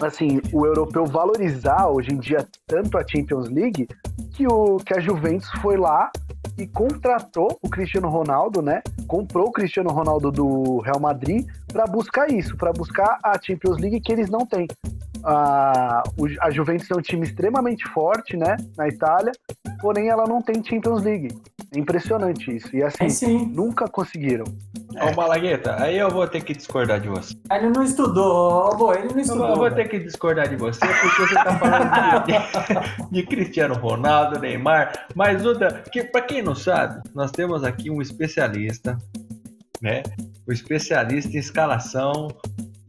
[0.00, 3.88] assim, o europeu valorizar hoje em dia tanto a Champions League
[4.32, 6.10] que, o, que a Juventus foi lá
[6.58, 8.82] e contratou o Cristiano Ronaldo, né?
[9.06, 14.00] Comprou o Cristiano Ronaldo do Real Madrid para buscar isso, para buscar a Champions League
[14.00, 14.66] que eles não têm.
[15.22, 16.02] A,
[16.40, 18.56] a Juventus é um time extremamente forte, né?
[18.76, 19.32] Na Itália,
[19.80, 21.28] porém ela não tem Champions League.
[21.74, 22.74] É impressionante isso.
[22.74, 24.44] E assim, nunca conseguiram.
[24.90, 27.34] Ô, Malagueta, aí eu vou ter que discordar de você.
[27.50, 29.48] Ele não estudou, ô, ele não estudou.
[29.48, 34.38] Eu vou ter que discordar de você, porque você tá falando de, de, Cristiano Ronaldo,
[34.38, 38.96] Neymar, mas Uda, que, pra quem não sabe, nós temos aqui um especialista,
[39.82, 40.02] né?
[40.46, 42.28] O um especialista em escalação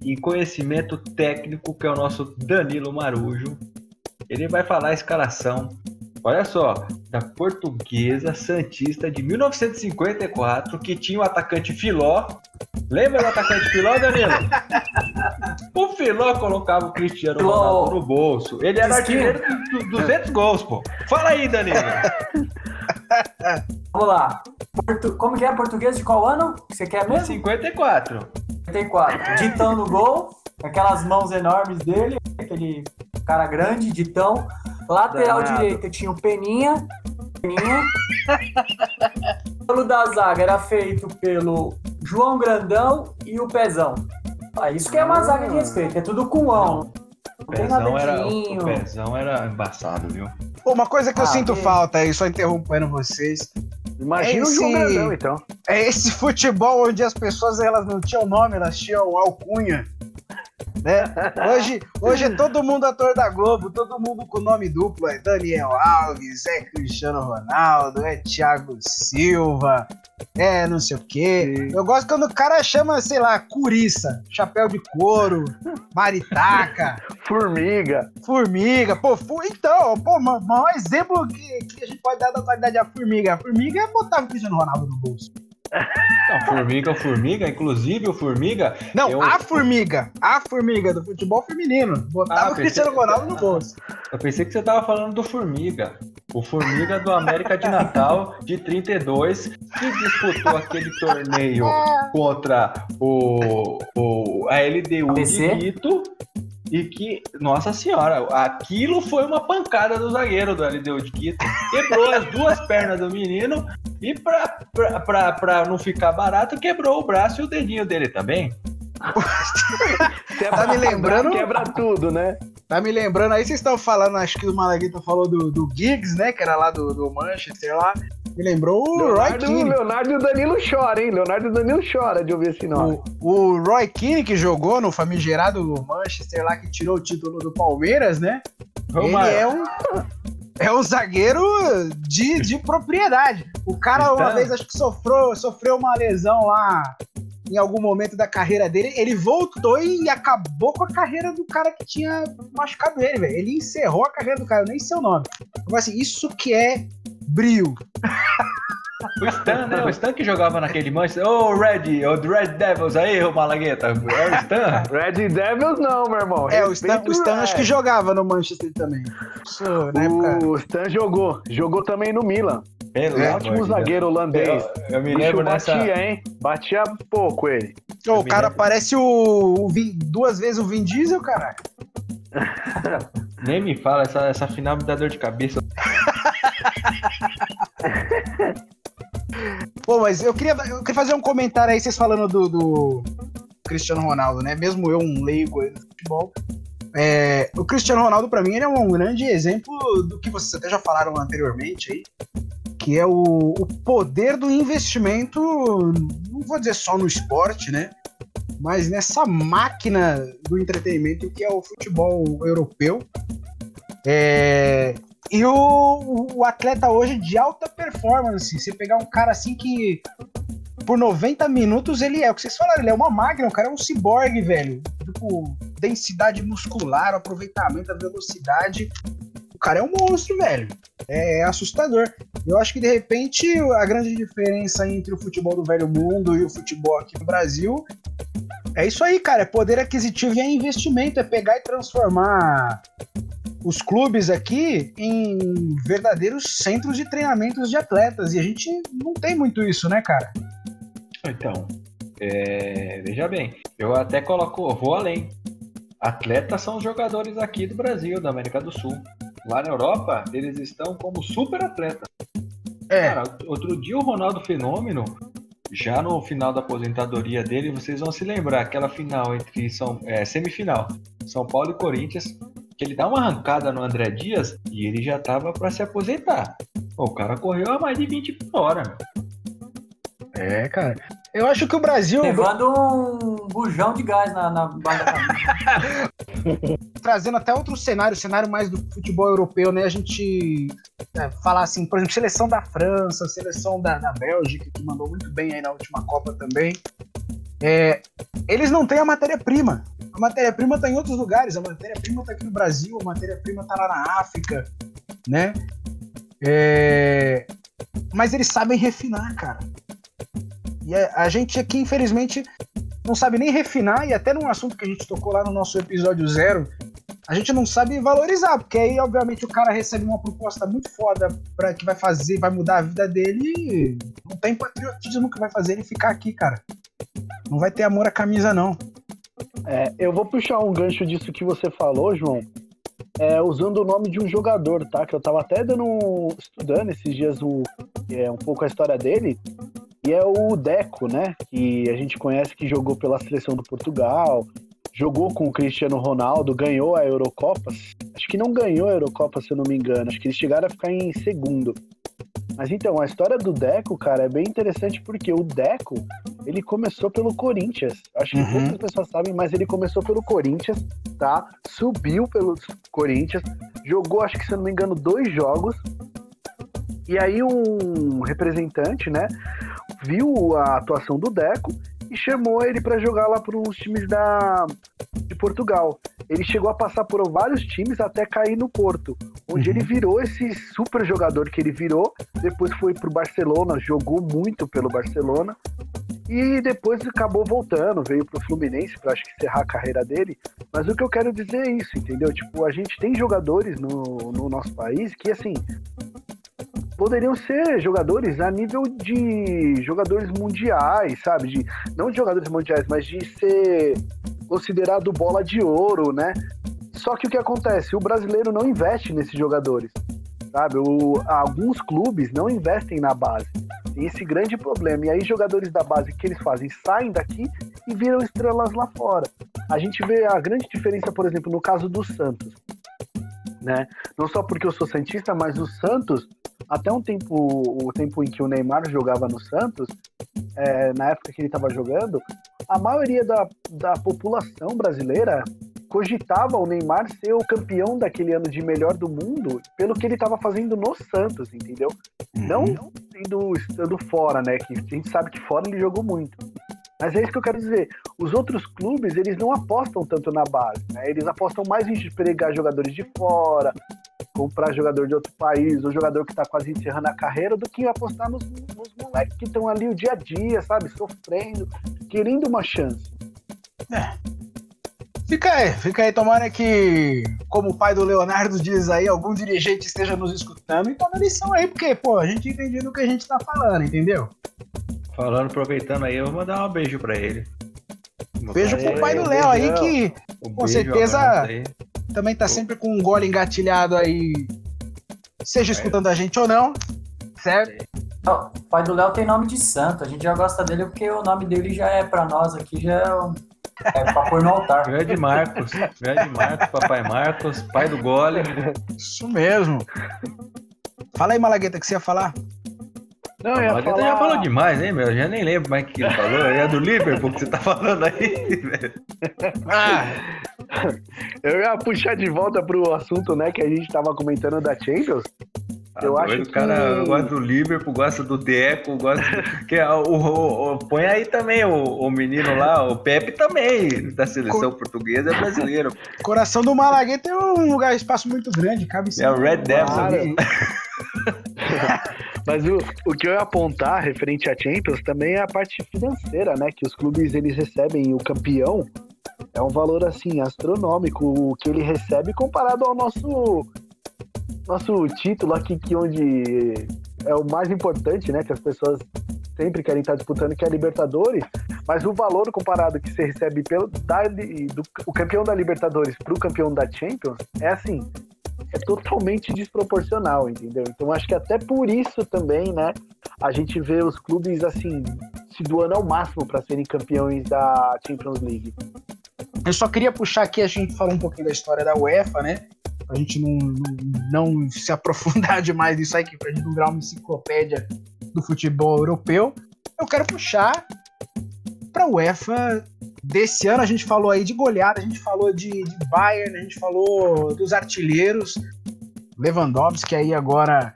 [0.01, 3.57] e conhecimento técnico, que é o nosso Danilo Marujo.
[4.29, 5.69] Ele vai falar a escalação
[6.27, 6.73] Olha só,
[7.09, 12.27] da Portuguesa Santista de 1954, que tinha o atacante Filó,
[12.91, 14.31] Lembra do atacante Filó, Danilo?
[15.73, 18.59] o Filó colocava o Cristiano Ronaldo no bolso.
[18.61, 20.83] Ele era artilheiro de 200 gols, pô.
[21.07, 21.79] Fala aí, Danilo.
[23.93, 24.43] Vamos lá.
[24.85, 25.15] Portu...
[25.15, 26.55] Como que é português de qual ano?
[26.69, 27.25] Você quer mesmo?
[27.25, 28.27] 54.
[28.65, 29.35] 54.
[29.37, 30.29] Ditão no gol,
[30.61, 32.83] aquelas mãos enormes dele, aquele
[33.25, 34.45] cara grande, Ditão.
[34.89, 35.61] Lateral Danado.
[35.61, 36.87] direita tinha o Peninha.
[37.41, 37.83] Peninha.
[39.69, 41.73] O da zaga era feito pelo
[42.03, 43.95] João Grandão e o Pezão.
[44.59, 46.91] Ah, isso que é uma zaga de respeito, é tudo com ão.
[47.39, 50.27] O pezão, era, o pezão era embaçado, viu?
[50.63, 53.51] Pô, uma coisa que ah, eu sinto falta aí, só interrompendo vocês.
[53.99, 55.35] Imagina é esse, o João Grandão, então.
[55.67, 59.85] É esse futebol onde as pessoas elas não tinham nome, elas tinham alcunha.
[60.83, 61.03] Né?
[61.49, 65.07] Hoje, hoje é todo mundo ator da Globo, todo mundo com nome duplo.
[65.07, 69.87] É Daniel Alves, é Cristiano Ronaldo, é Thiago Silva,
[70.35, 71.69] é não sei o quê.
[71.73, 75.45] Eu gosto quando o cara chama, sei lá, Curiça, chapéu de couro,
[75.95, 77.01] maritaca.
[77.27, 78.11] formiga.
[78.23, 78.95] Formiga.
[78.95, 83.33] Pô, então, pô, maior exemplo que, que a gente pode dar da atualidade da formiga.
[83.33, 85.31] A formiga é botar o Cristiano Ronaldo no bolso.
[86.29, 88.75] Não, formiga, formiga, inclusive o formiga.
[88.93, 89.21] Não, eu...
[89.21, 91.97] a formiga, a formiga do futebol feminino.
[92.11, 93.75] Botava ah, o Cristiano Ronaldo no bolso.
[94.11, 95.97] Eu pensei que você tava falando do formiga.
[96.33, 101.65] O formiga do América de Natal de 32, que disputou aquele torneio
[102.11, 106.03] contra o, o a LDU de Quito
[106.71, 111.45] e que, nossa senhora, aquilo foi uma pancada do zagueiro do LDU de Quito.
[111.71, 113.65] Quebrou as duas pernas do menino
[114.01, 118.09] e pra, pra, pra, pra não ficar barato, quebrou o braço e o dedinho dele
[118.09, 118.53] também.
[120.49, 121.31] tá me lembrando?
[121.31, 122.37] Quebra tudo, né?
[122.67, 126.17] Tá me lembrando, aí vocês estão falando, acho que o Malagueta falou do, do Giggs,
[126.17, 126.33] né?
[126.33, 127.93] Que era lá do, do Manchester lá.
[128.37, 129.69] Me lembrou o Leonardo, Roy Keane.
[129.69, 131.09] Leonardo e o Danilo chora, hein?
[131.09, 133.01] Leonardo e o Danilo chora de ouvir esse nome.
[133.19, 137.51] O, o Roy Keane, que jogou no famigerado Manchester lá, que tirou o título do
[137.51, 138.43] Palmeiras, né?
[138.95, 139.63] Ele é um,
[140.59, 141.43] é um zagueiro
[141.97, 143.43] de, de propriedade.
[143.65, 146.95] O cara, uma vez, acho que sofreu, sofreu uma lesão lá
[147.49, 148.93] em algum momento da carreira dele.
[148.95, 152.23] Ele voltou e acabou com a carreira do cara que tinha
[152.57, 153.35] machucado ele, velho.
[153.35, 155.25] Ele encerrou a carreira do cara, eu nem sei o nome.
[155.61, 156.87] Então, assim, isso que é
[157.27, 157.75] brilho.
[159.21, 159.85] O Stan, né?
[159.85, 161.27] O Stan que jogava naquele Manchester.
[161.27, 163.89] Ô, oh, Red, o Red Devils aí, o Malagueta.
[163.89, 164.83] É o Stan?
[164.91, 166.49] Red Devils não, meu irmão.
[166.49, 169.03] É, o Stan, o Stan acho que jogava no Manchester também.
[169.45, 170.09] Isso, né,
[170.43, 171.43] o Stan jogou.
[171.47, 172.63] Jogou também no Milan.
[172.95, 174.67] É, ótimo zagueiro holandês.
[174.89, 176.01] Eu, eu me lembro batia, nessa...
[176.01, 176.23] hein?
[176.41, 176.81] Batia
[177.11, 177.75] pouco ele.
[178.07, 178.57] Oh, o cara lembro.
[178.57, 181.55] parece o, o Vin, duas vezes o Vin Diesel, cara.
[183.45, 185.59] Nem me fala, essa, essa final me dá dor de cabeça.
[189.83, 193.03] Pô, mas eu queria, eu queria fazer um comentário aí, vocês falando do, do
[193.67, 194.55] Cristiano Ronaldo, né?
[194.55, 196.33] Mesmo eu, um leigo no futebol.
[196.95, 200.69] É, o Cristiano Ronaldo, para mim, ele é um grande exemplo do que vocês até
[200.69, 202.03] já falaram anteriormente aí,
[202.79, 205.39] que é o, o poder do investimento,
[206.31, 207.89] não vou dizer só no esporte, né?
[208.59, 212.99] Mas nessa máquina do entretenimento que é o futebol europeu.
[214.05, 214.95] É,
[215.31, 220.01] e o, o atleta hoje de alta performance, você pegar um cara assim que
[220.85, 223.67] por 90 minutos ele é, o que vocês falaram, ele é uma máquina, o cara
[223.67, 224.81] é um ciborgue, velho.
[225.03, 228.89] Tipo, densidade muscular, aproveitamento, a velocidade.
[229.53, 230.67] O cara é um monstro, velho.
[231.07, 232.09] É, é, assustador.
[232.45, 236.45] Eu acho que de repente a grande diferença entre o futebol do velho mundo e
[236.45, 237.85] o futebol aqui no Brasil
[238.75, 239.41] é isso aí, cara.
[239.41, 242.81] É poder aquisitivo e é investimento, é pegar e transformar
[243.67, 248.33] os clubes aqui em verdadeiros centros de treinamentos de atletas.
[248.33, 250.31] E a gente não tem muito isso, né, cara?
[251.27, 251.67] Então,
[252.17, 255.27] é, veja bem, eu até coloco, vou além.
[255.99, 258.97] Atletas são os jogadores aqui do Brasil, da América do Sul.
[259.45, 262.07] Lá na Europa, eles estão como super atletas.
[262.89, 263.09] É.
[263.09, 265.03] Cara, outro dia o Ronaldo Fenômeno,
[265.73, 270.23] já no final da aposentadoria dele, vocês vão se lembrar aquela final entre São, é,
[270.23, 270.87] semifinal,
[271.25, 272.37] São Paulo e Corinthians,
[272.77, 276.55] que ele dá uma arrancada no André Dias e ele já tava para se aposentar.
[276.95, 278.97] o cara correu a mais de 20 por hora.
[280.35, 280.95] É, cara.
[281.33, 282.21] Eu acho que o Brasil.
[282.21, 284.69] Levando um bujão de gás na, na
[287.01, 289.83] Trazendo até outro cenário, cenário mais do futebol europeu, né?
[289.83, 290.67] A gente
[291.15, 295.29] é, falar assim, por exemplo, seleção da França, seleção da, da Bélgica, que mandou muito
[295.31, 296.73] bem aí na última Copa também.
[297.61, 298.01] É,
[298.47, 299.83] eles não têm a matéria-prima.
[300.13, 301.57] A matéria-prima está em outros lugares.
[301.57, 304.63] A matéria-prima está aqui no Brasil, a matéria-prima está lá na África,
[305.27, 305.53] né?
[306.45, 307.47] É,
[308.13, 309.59] mas eles sabem refinar, cara.
[310.85, 312.43] E a, a gente aqui, infelizmente,
[313.07, 315.79] não sabe nem refinar, e até num assunto que a gente tocou lá no nosso
[315.79, 316.67] episódio zero,
[317.27, 321.27] a gente não sabe valorizar, porque aí, obviamente, o cara recebe uma proposta muito foda
[321.55, 323.97] para que vai fazer, vai mudar a vida dele e
[324.29, 326.61] não tem patriotismo que vai fazer ele ficar aqui, cara.
[327.49, 328.77] Não vai ter amor à camisa, não.
[329.65, 332.41] É, eu vou puxar um gancho disso que você falou, João,
[333.19, 335.05] é, usando o nome de um jogador, tá?
[335.05, 337.63] Que eu tava até dando estudando esses dias o,
[338.09, 339.37] é, um pouco a história dele.
[340.07, 341.35] E é o Deco, né?
[341.49, 344.47] Que a gente conhece que jogou pela seleção do Portugal,
[344.93, 347.73] jogou com o Cristiano Ronaldo, ganhou a Eurocopa.
[348.15, 350.07] Acho que não ganhou a Eurocopa, se eu não me engano.
[350.07, 351.73] Acho que eles chegaram a ficar em segundo.
[352.55, 355.95] Mas então, a história do Deco, cara, é bem interessante porque o Deco,
[356.45, 358.01] ele começou pelo Corinthians.
[358.15, 358.51] Acho que uhum.
[358.51, 360.87] poucas pessoas sabem, mas ele começou pelo Corinthians,
[361.19, 361.45] tá?
[361.67, 362.55] Subiu pelo
[362.91, 363.43] Corinthians,
[363.85, 365.75] jogou, acho que se eu não me engano, dois jogos.
[367.09, 369.27] E aí um representante, né,
[370.03, 371.71] viu a atuação do Deco
[372.09, 374.65] e chamou ele para jogar lá para os times da,
[375.13, 375.99] de Portugal.
[376.29, 379.17] Ele chegou a passar por vários times até cair no Porto,
[379.49, 379.75] onde uhum.
[379.75, 382.13] ele virou esse super jogador que ele virou.
[382.41, 385.55] Depois foi para o Barcelona, jogou muito pelo Barcelona.
[386.29, 390.37] E depois acabou voltando, veio pro Fluminense para acho que encerrar a carreira dele.
[390.73, 392.33] Mas o que eu quero dizer é isso, entendeu?
[392.33, 395.53] Tipo, a gente tem jogadores no, no nosso país que, assim,
[396.97, 401.47] poderiam ser jogadores a nível de jogadores mundiais, sabe?
[401.47, 403.93] De, não de jogadores mundiais, mas de ser
[404.49, 406.33] considerado bola de ouro, né?
[406.93, 407.95] Só que o que acontece?
[407.95, 409.91] O brasileiro não investe nesses jogadores,
[410.51, 410.79] sabe?
[410.79, 413.45] O, alguns clubes não investem na base.
[413.93, 415.05] Tem esse grande problema.
[415.05, 417.43] E aí, jogadores da base que eles fazem saem daqui
[417.87, 419.29] e viram estrelas lá fora.
[419.69, 422.55] A gente vê a grande diferença, por exemplo, no caso do Santos.
[423.67, 423.85] Né?
[424.17, 426.25] Não só porque eu sou santista, mas o Santos
[426.69, 429.89] até um tempo, o tempo em que o Neymar jogava no Santos,
[430.55, 432.21] é, na época que ele estava jogando,
[432.69, 435.43] a maioria da, da população brasileira
[435.89, 440.13] cogitava o Neymar ser o campeão daquele ano de melhor do mundo pelo que ele
[440.13, 441.89] estava fazendo no Santos, entendeu?
[442.33, 442.47] Uhum.
[442.47, 444.57] Não estando, estando fora, né?
[444.59, 446.37] Que a gente sabe que fora ele jogou muito.
[446.99, 447.89] Mas é isso que eu quero dizer.
[448.17, 451.09] Os outros clubes, eles não apostam tanto na base, né?
[451.09, 453.71] Eles apostam mais em pegar jogadores de fora,
[454.35, 457.87] comprar jogador de outro país, ou jogador que está quase encerrando a carreira, do que
[457.87, 460.89] apostar nos, nos moleques que estão ali o dia a dia, sabe?
[460.89, 461.67] Sofrendo,
[462.09, 463.11] querendo uma chance.
[463.91, 464.17] É.
[465.27, 469.85] Fica aí, fica aí, tomara que, como o pai do Leonardo diz aí, algum dirigente
[469.85, 473.05] esteja nos escutando e toma lição aí, porque, pô, a gente entende do que a
[473.05, 474.29] gente tá falando, entendeu?
[475.17, 477.43] Falando, aproveitando aí, eu vou mandar um beijo pra ele.
[478.53, 480.13] Beijo pro pai do Léo aí, que
[480.45, 481.19] um com certeza
[482.13, 484.31] também tá sempre com um gole engatilhado aí,
[485.43, 486.71] seja escutando a gente ou não,
[487.41, 487.83] certo?
[488.27, 491.23] O pai do Léo tem nome de santo, a gente já gosta dele porque o
[491.23, 493.01] nome dele já é pra nós aqui, já
[493.83, 494.85] é, é pra pôr no altar.
[494.87, 498.43] Grande Marcos, grande Marcos, papai Marcos, pai do gole.
[498.95, 499.79] Isso mesmo.
[501.15, 502.35] Fala aí, Malagueta, que você ia falar?
[503.43, 504.01] Não, a Malagueta falar...
[504.01, 505.07] já falou demais, hein, meu?
[505.07, 506.39] Eu já nem lembro mais o que ele falou.
[506.39, 508.93] É do Liverpool que você tá falando aí, velho.
[509.67, 510.05] Ah,
[511.43, 515.23] eu ia puxar de volta pro assunto, né, que a gente tava comentando da Champions.
[515.93, 516.49] Tá eu acho que...
[516.49, 519.23] O cara gosta do Liverpool, gosta do Deco, gosta.
[519.67, 524.11] que, é o, o, o, põe aí também o, o menino lá, o Pepe também,
[524.13, 524.79] da seleção Cor...
[524.79, 525.91] portuguesa, é brasileiro.
[526.23, 530.35] Coração do Malagueta é um lugar, espaço muito grande, cabe É o Red Devil.
[532.47, 536.53] Mas o, o que eu ia apontar referente à Champions também é a parte financeira,
[536.57, 536.69] né?
[536.71, 538.85] Que os clubes eles recebem o campeão.
[539.53, 543.67] É um valor assim astronômico o que ele recebe comparado ao nosso
[544.65, 546.73] nosso título aqui que onde
[547.25, 548.99] é o mais importante, né, que as pessoas
[549.55, 551.43] sempre querem estar disputando, que é a Libertadores,
[551.87, 556.33] mas o valor comparado que você recebe pelo da, do, o campeão da Libertadores para
[556.33, 558.01] o campeão da Champions é assim,
[558.73, 560.83] é totalmente desproporcional, entendeu?
[560.87, 562.93] Então acho que até por isso também, né,
[563.41, 565.03] a gente vê os clubes assim
[565.55, 568.73] se doando ao máximo para serem campeões da Champions League.
[569.65, 572.67] Eu só queria puxar aqui, a gente falou um pouquinho da história da UEFA, né?
[573.09, 573.57] A gente não,
[574.31, 577.87] não, não se aprofundar demais nisso aí, que pra gente não virar uma enciclopédia
[578.33, 579.53] do futebol europeu.
[579.99, 580.85] Eu quero puxar
[581.97, 582.85] pra UEFA
[583.23, 583.81] desse ano.
[583.81, 587.55] A gente falou aí de goleada, a gente falou de, de Bayern, a gente falou
[587.55, 588.53] dos artilheiros.
[589.37, 590.93] Lewandowski aí agora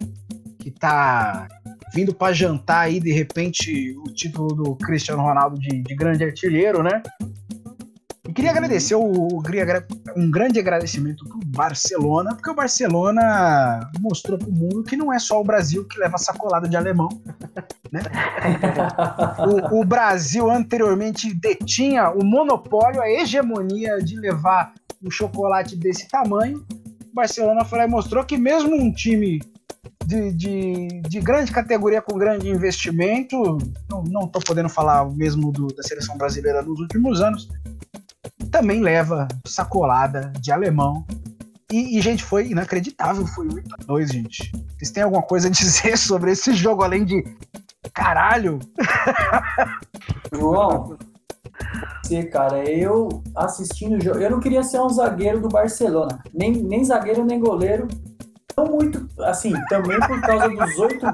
[0.60, 1.47] que tá
[1.93, 6.84] vindo para jantar aí de repente o título do Cristiano Ronaldo de, de grande artilheiro,
[6.84, 7.02] né?
[8.32, 9.42] E queria agradecer o,
[10.16, 15.42] um grande agradecimento pro Barcelona, porque o Barcelona mostrou pro mundo que não é só
[15.42, 17.10] o Brasil que leva sacolada de alemão.
[17.92, 18.00] Né?
[19.76, 26.66] o, o Brasil anteriormente detinha o monopólio, a hegemonia de levar um chocolate desse tamanho.
[27.12, 29.42] O Barcelona foi lá e mostrou que mesmo um time
[30.06, 33.58] de, de, de, grande categoria com grande investimento,
[33.90, 37.50] não estou podendo falar mesmo do, da seleção brasileira nos últimos anos,
[38.52, 41.06] também leva sacolada de alemão.
[41.72, 44.52] E, e, gente, foi inacreditável, foi 8 a 2 gente.
[44.78, 47.24] Vocês têm alguma coisa a dizer sobre esse jogo, além de
[47.93, 48.60] caralho?
[50.34, 50.97] João,
[52.04, 56.52] você, cara, eu assistindo o jogo, eu não queria ser um zagueiro do Barcelona, nem,
[56.52, 57.88] nem zagueiro nem goleiro,
[58.58, 61.06] não muito, assim, também por causa dos oito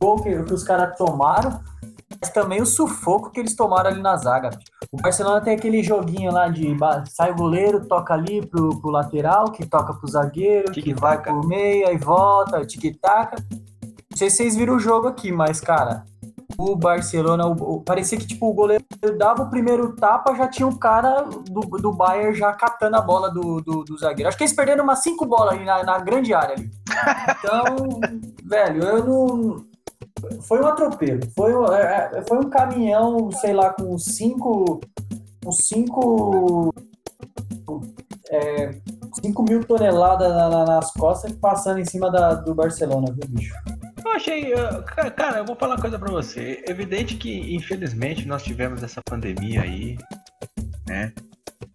[0.00, 1.60] gols que, que os caras tomaram,
[2.20, 4.50] mas também o sufoco que eles tomaram ali na zaga.
[4.92, 9.50] O Barcelona tem aquele joguinho lá de sai o goleiro, toca ali pro, pro lateral,
[9.52, 13.36] que toca pro zagueiro, que vai pro meio, e volta, tic-tac.
[14.10, 16.04] Não sei se vocês viram o jogo aqui, mas, cara,
[16.58, 18.84] o Barcelona, o, o, parecia que tipo, o goleiro
[19.16, 23.30] dava o primeiro tapa, já tinha um cara do, do Bayern já catando a bola
[23.30, 24.28] do, do, do zagueiro.
[24.28, 26.70] Acho que eles perderam umas cinco bolas ali na, na grande área ali.
[27.38, 28.00] Então,
[28.44, 29.68] velho, eu não.
[30.42, 31.20] Foi um atropelo.
[31.36, 34.80] Foi, é, é, foi um caminhão, sei lá, com cinco.
[35.44, 36.74] Com cinco.
[38.30, 38.74] É,
[39.22, 40.32] 5 mil toneladas
[40.68, 43.54] nas costas passando em cima da, do Barcelona, viu, bicho?
[44.04, 44.52] Eu achei.
[45.16, 46.62] Cara, eu vou falar uma coisa pra você.
[46.66, 49.96] Evidente que, infelizmente, nós tivemos essa pandemia aí,
[50.86, 51.12] né?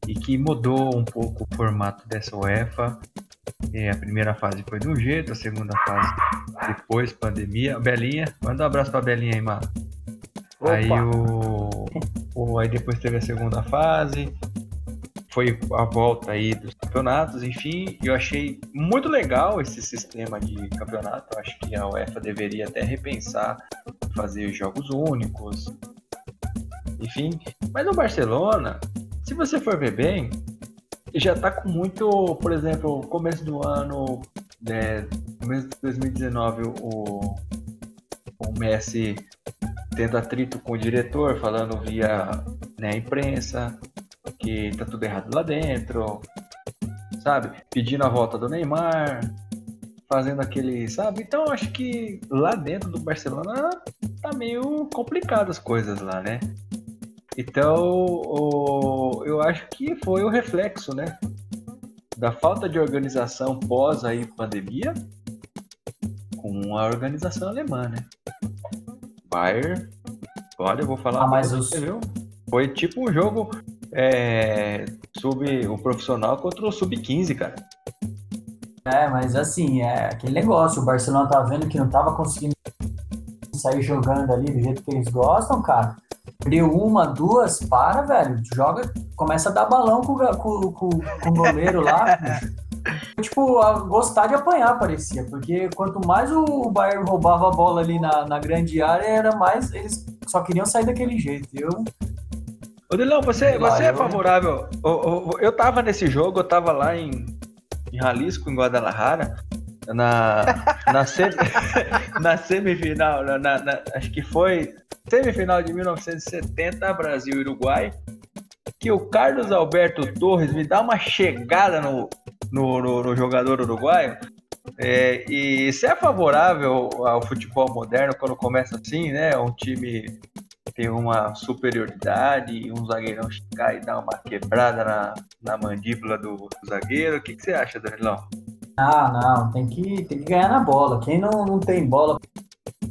[0.08, 3.00] E que mudou um pouco o formato dessa UEFA.
[3.74, 6.14] E a primeira fase foi de um jeito, a segunda fase
[6.68, 7.80] depois, pandemia.
[7.80, 9.70] Belinha, manda um abraço pra Belinha aí, mano.
[10.62, 11.86] Aí o,
[12.36, 12.60] o.
[12.60, 14.34] Aí depois teve a segunda fase
[15.34, 21.34] foi a volta aí dos campeonatos, enfim, eu achei muito legal esse sistema de campeonato.
[21.34, 23.58] Eu acho que a UEFA deveria até repensar
[24.16, 25.74] fazer jogos únicos,
[27.00, 27.32] enfim.
[27.74, 28.80] Mas no Barcelona,
[29.24, 30.30] se você for ver bem,
[31.20, 34.22] já tá com muito, por exemplo, começo do ano,
[34.62, 35.08] né,
[35.40, 37.36] começo de 2019, o,
[38.40, 39.16] o Messi
[39.96, 42.30] tendo atrito com o diretor, falando via
[42.80, 43.78] né, imprensa
[44.40, 46.22] que tá tudo errado lá dentro,
[47.22, 47.52] sabe?
[47.70, 49.22] Pedindo a volta do Neymar,
[50.10, 51.22] fazendo aquele, sabe?
[51.22, 53.70] Então acho que lá dentro do Barcelona
[54.22, 56.40] tá meio complicado as coisas lá, né?
[57.38, 61.18] Então o, eu acho que foi o reflexo, né?
[62.18, 64.94] Da falta de organização pós aí pandemia
[66.38, 68.06] com a organização alemã, né?
[69.30, 69.90] Bayern,
[70.60, 71.24] olha, eu vou falar.
[71.24, 71.70] Ah, mas os...
[71.70, 72.00] você, viu?
[72.50, 73.50] Foi tipo um jogo
[73.92, 74.86] é,
[75.18, 77.56] sub, o profissional contra o sub-15, cara.
[78.86, 82.54] É, mas assim, é aquele negócio, o Barcelona tá vendo que não tava conseguindo
[83.54, 85.96] sair jogando ali do jeito que eles gostam, cara.
[86.48, 88.42] Deu uma, duas, para, velho.
[88.54, 92.20] Joga, começa a dar balão com, com, com, com o goleiro lá.
[93.22, 95.24] tipo, a gostar de apanhar, parecia.
[95.26, 99.74] Porque quanto mais o Bayern roubava a bola ali na, na grande área, era mais.
[99.74, 101.48] Eles só queriam sair daquele jeito.
[101.54, 101.84] Eu
[102.94, 104.68] Ô, Dilão, você, você é favorável?
[104.84, 107.26] Eu, eu, eu tava nesse jogo, eu tava lá em,
[107.92, 109.36] em Jalisco, em Guadalajara,
[109.88, 110.44] na,
[110.92, 111.30] na, sem,
[112.22, 114.74] na semifinal, na, na, acho que foi
[115.10, 117.92] semifinal de 1970, Brasil e Uruguai,
[118.80, 122.10] que o Carlos Alberto Torres me dá uma chegada no,
[122.52, 124.18] no, no, no jogador uruguaio.
[124.78, 129.38] É, e você é favorável ao futebol moderno quando começa assim, né?
[129.38, 130.20] Um time
[130.74, 136.68] ter uma superioridade um zagueirão chegar e dar uma quebrada na, na mandíbula do, do
[136.68, 137.18] zagueiro.
[137.18, 138.28] O que, que você acha, Danilão?
[138.78, 141.00] Ah, não, tem que, tem que ganhar na bola.
[141.00, 142.20] Quem não, não tem bola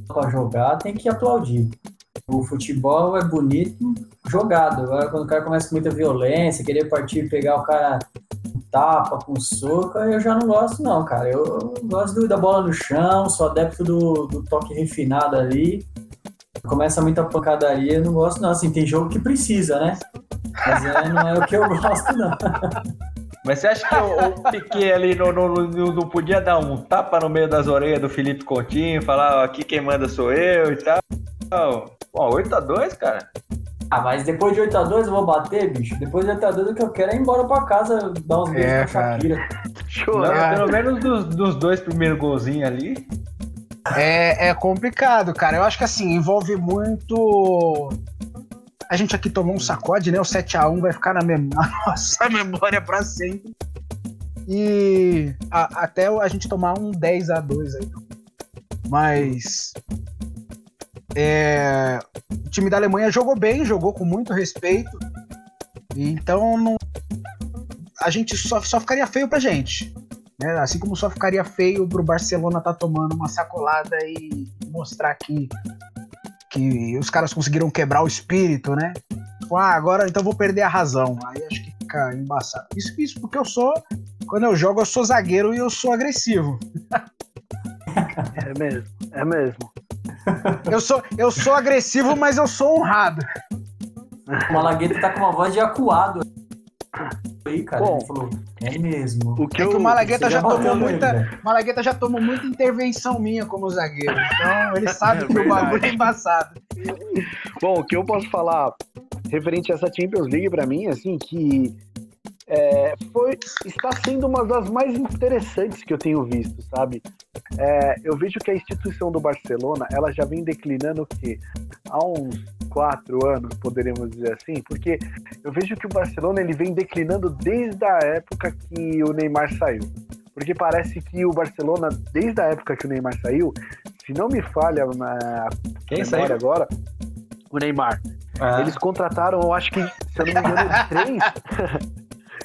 [0.07, 1.69] para jogar tem que aplaudir.
[2.27, 3.95] O futebol é bonito
[4.29, 4.83] jogado.
[4.83, 7.99] Agora, quando o cara começa com muita violência, querer partir, pegar o cara
[8.53, 11.29] com tapa, com soco, eu já não gosto, não, cara.
[11.29, 15.85] Eu, eu gosto da bola no chão, sou adepto do, do toque refinado ali
[16.67, 18.51] começa muita pancadaria, eu não gosto não.
[18.51, 19.99] Assim, tem jogo que precisa, né?
[20.67, 22.37] Mas é, não é o que eu gosto, não.
[23.45, 26.77] Mas você acha que o, o Piquet ali não, não, não, não, podia dar um
[26.77, 30.77] tapa no meio das orelhas do Felipe Coutinho, falar aqui quem manda sou eu e
[30.77, 31.01] tal?
[32.13, 33.29] Pô, 8x2, cara.
[33.91, 35.99] Ah, mas depois de 8x2 eu vou bater, bicho.
[35.99, 38.71] Depois de 8x2 o que eu quero é ir embora pra casa dar uns beijos
[38.71, 39.49] é, pra Shakira.
[39.89, 40.55] Chorar.
[40.55, 43.07] Pelo menos dos, dos dois primeiros golzinhos ali.
[43.97, 45.57] É, é complicado, cara.
[45.57, 47.91] Eu acho que assim, envolve muito
[48.89, 50.21] A gente aqui tomou um sacode, né?
[50.21, 51.23] O 7x1 vai ficar na,
[51.87, 53.55] nossa memória para sempre.
[54.49, 57.91] E a, até a gente tomar um 10x2 aí.
[58.89, 59.73] Mas.
[61.15, 61.99] É,
[62.31, 64.99] o time da Alemanha jogou bem, jogou com muito respeito.
[65.95, 66.77] Então não,
[68.01, 69.95] a gente só, só ficaria feio pra gente.
[70.41, 70.59] Né?
[70.59, 75.49] Assim como só ficaria feio pro Barcelona tá tomando uma sacolada e mostrar que,
[76.53, 78.93] que os caras conseguiram quebrar o espírito, né?
[79.41, 81.19] Tipo, ah, agora então vou perder a razão.
[81.27, 82.67] Aí acho que fica embaçado.
[82.77, 83.73] Isso, isso porque eu sou.
[84.27, 86.61] Quando eu jogo, eu sou zagueiro e eu sou agressivo.
[88.35, 89.73] É mesmo, é mesmo.
[90.71, 93.25] Eu sou, eu sou agressivo, mas eu sou honrado.
[94.49, 96.21] O Malagueta tá com uma voz de acuado
[97.49, 97.85] aí, cara.
[97.85, 98.31] Bom, ele falou,
[98.63, 99.33] é mesmo.
[99.33, 101.13] O que, é que o Malagueta já tomou muita.
[101.13, 101.39] Né?
[101.45, 104.15] Malagueta já tomou muita intervenção minha como zagueiro.
[104.15, 106.61] Então ele sabe é que o bagulho é embaçado.
[107.61, 108.75] Bom, o que eu posso falar
[109.31, 111.75] referente a essa Champions League para mim, assim, que
[112.53, 117.03] é, foi, está sendo uma das mais interessantes que eu tenho visto, sabe?
[117.59, 121.39] É, eu vejo que a instituição do Barcelona, ela já vem declinando o quê?
[121.89, 124.99] Há uns quatro anos, poderíamos dizer assim, porque
[125.43, 129.91] eu vejo que o Barcelona ele vem declinando desde a época que o Neymar saiu.
[130.35, 133.53] Porque parece que o Barcelona, desde a época que o Neymar saiu,
[134.05, 135.49] se não me falha a
[135.87, 136.69] Quem saiu agora,
[137.51, 137.99] o Neymar.
[138.39, 138.61] Ah.
[138.61, 141.23] Eles contrataram, eu acho que, se eu não me engano, três,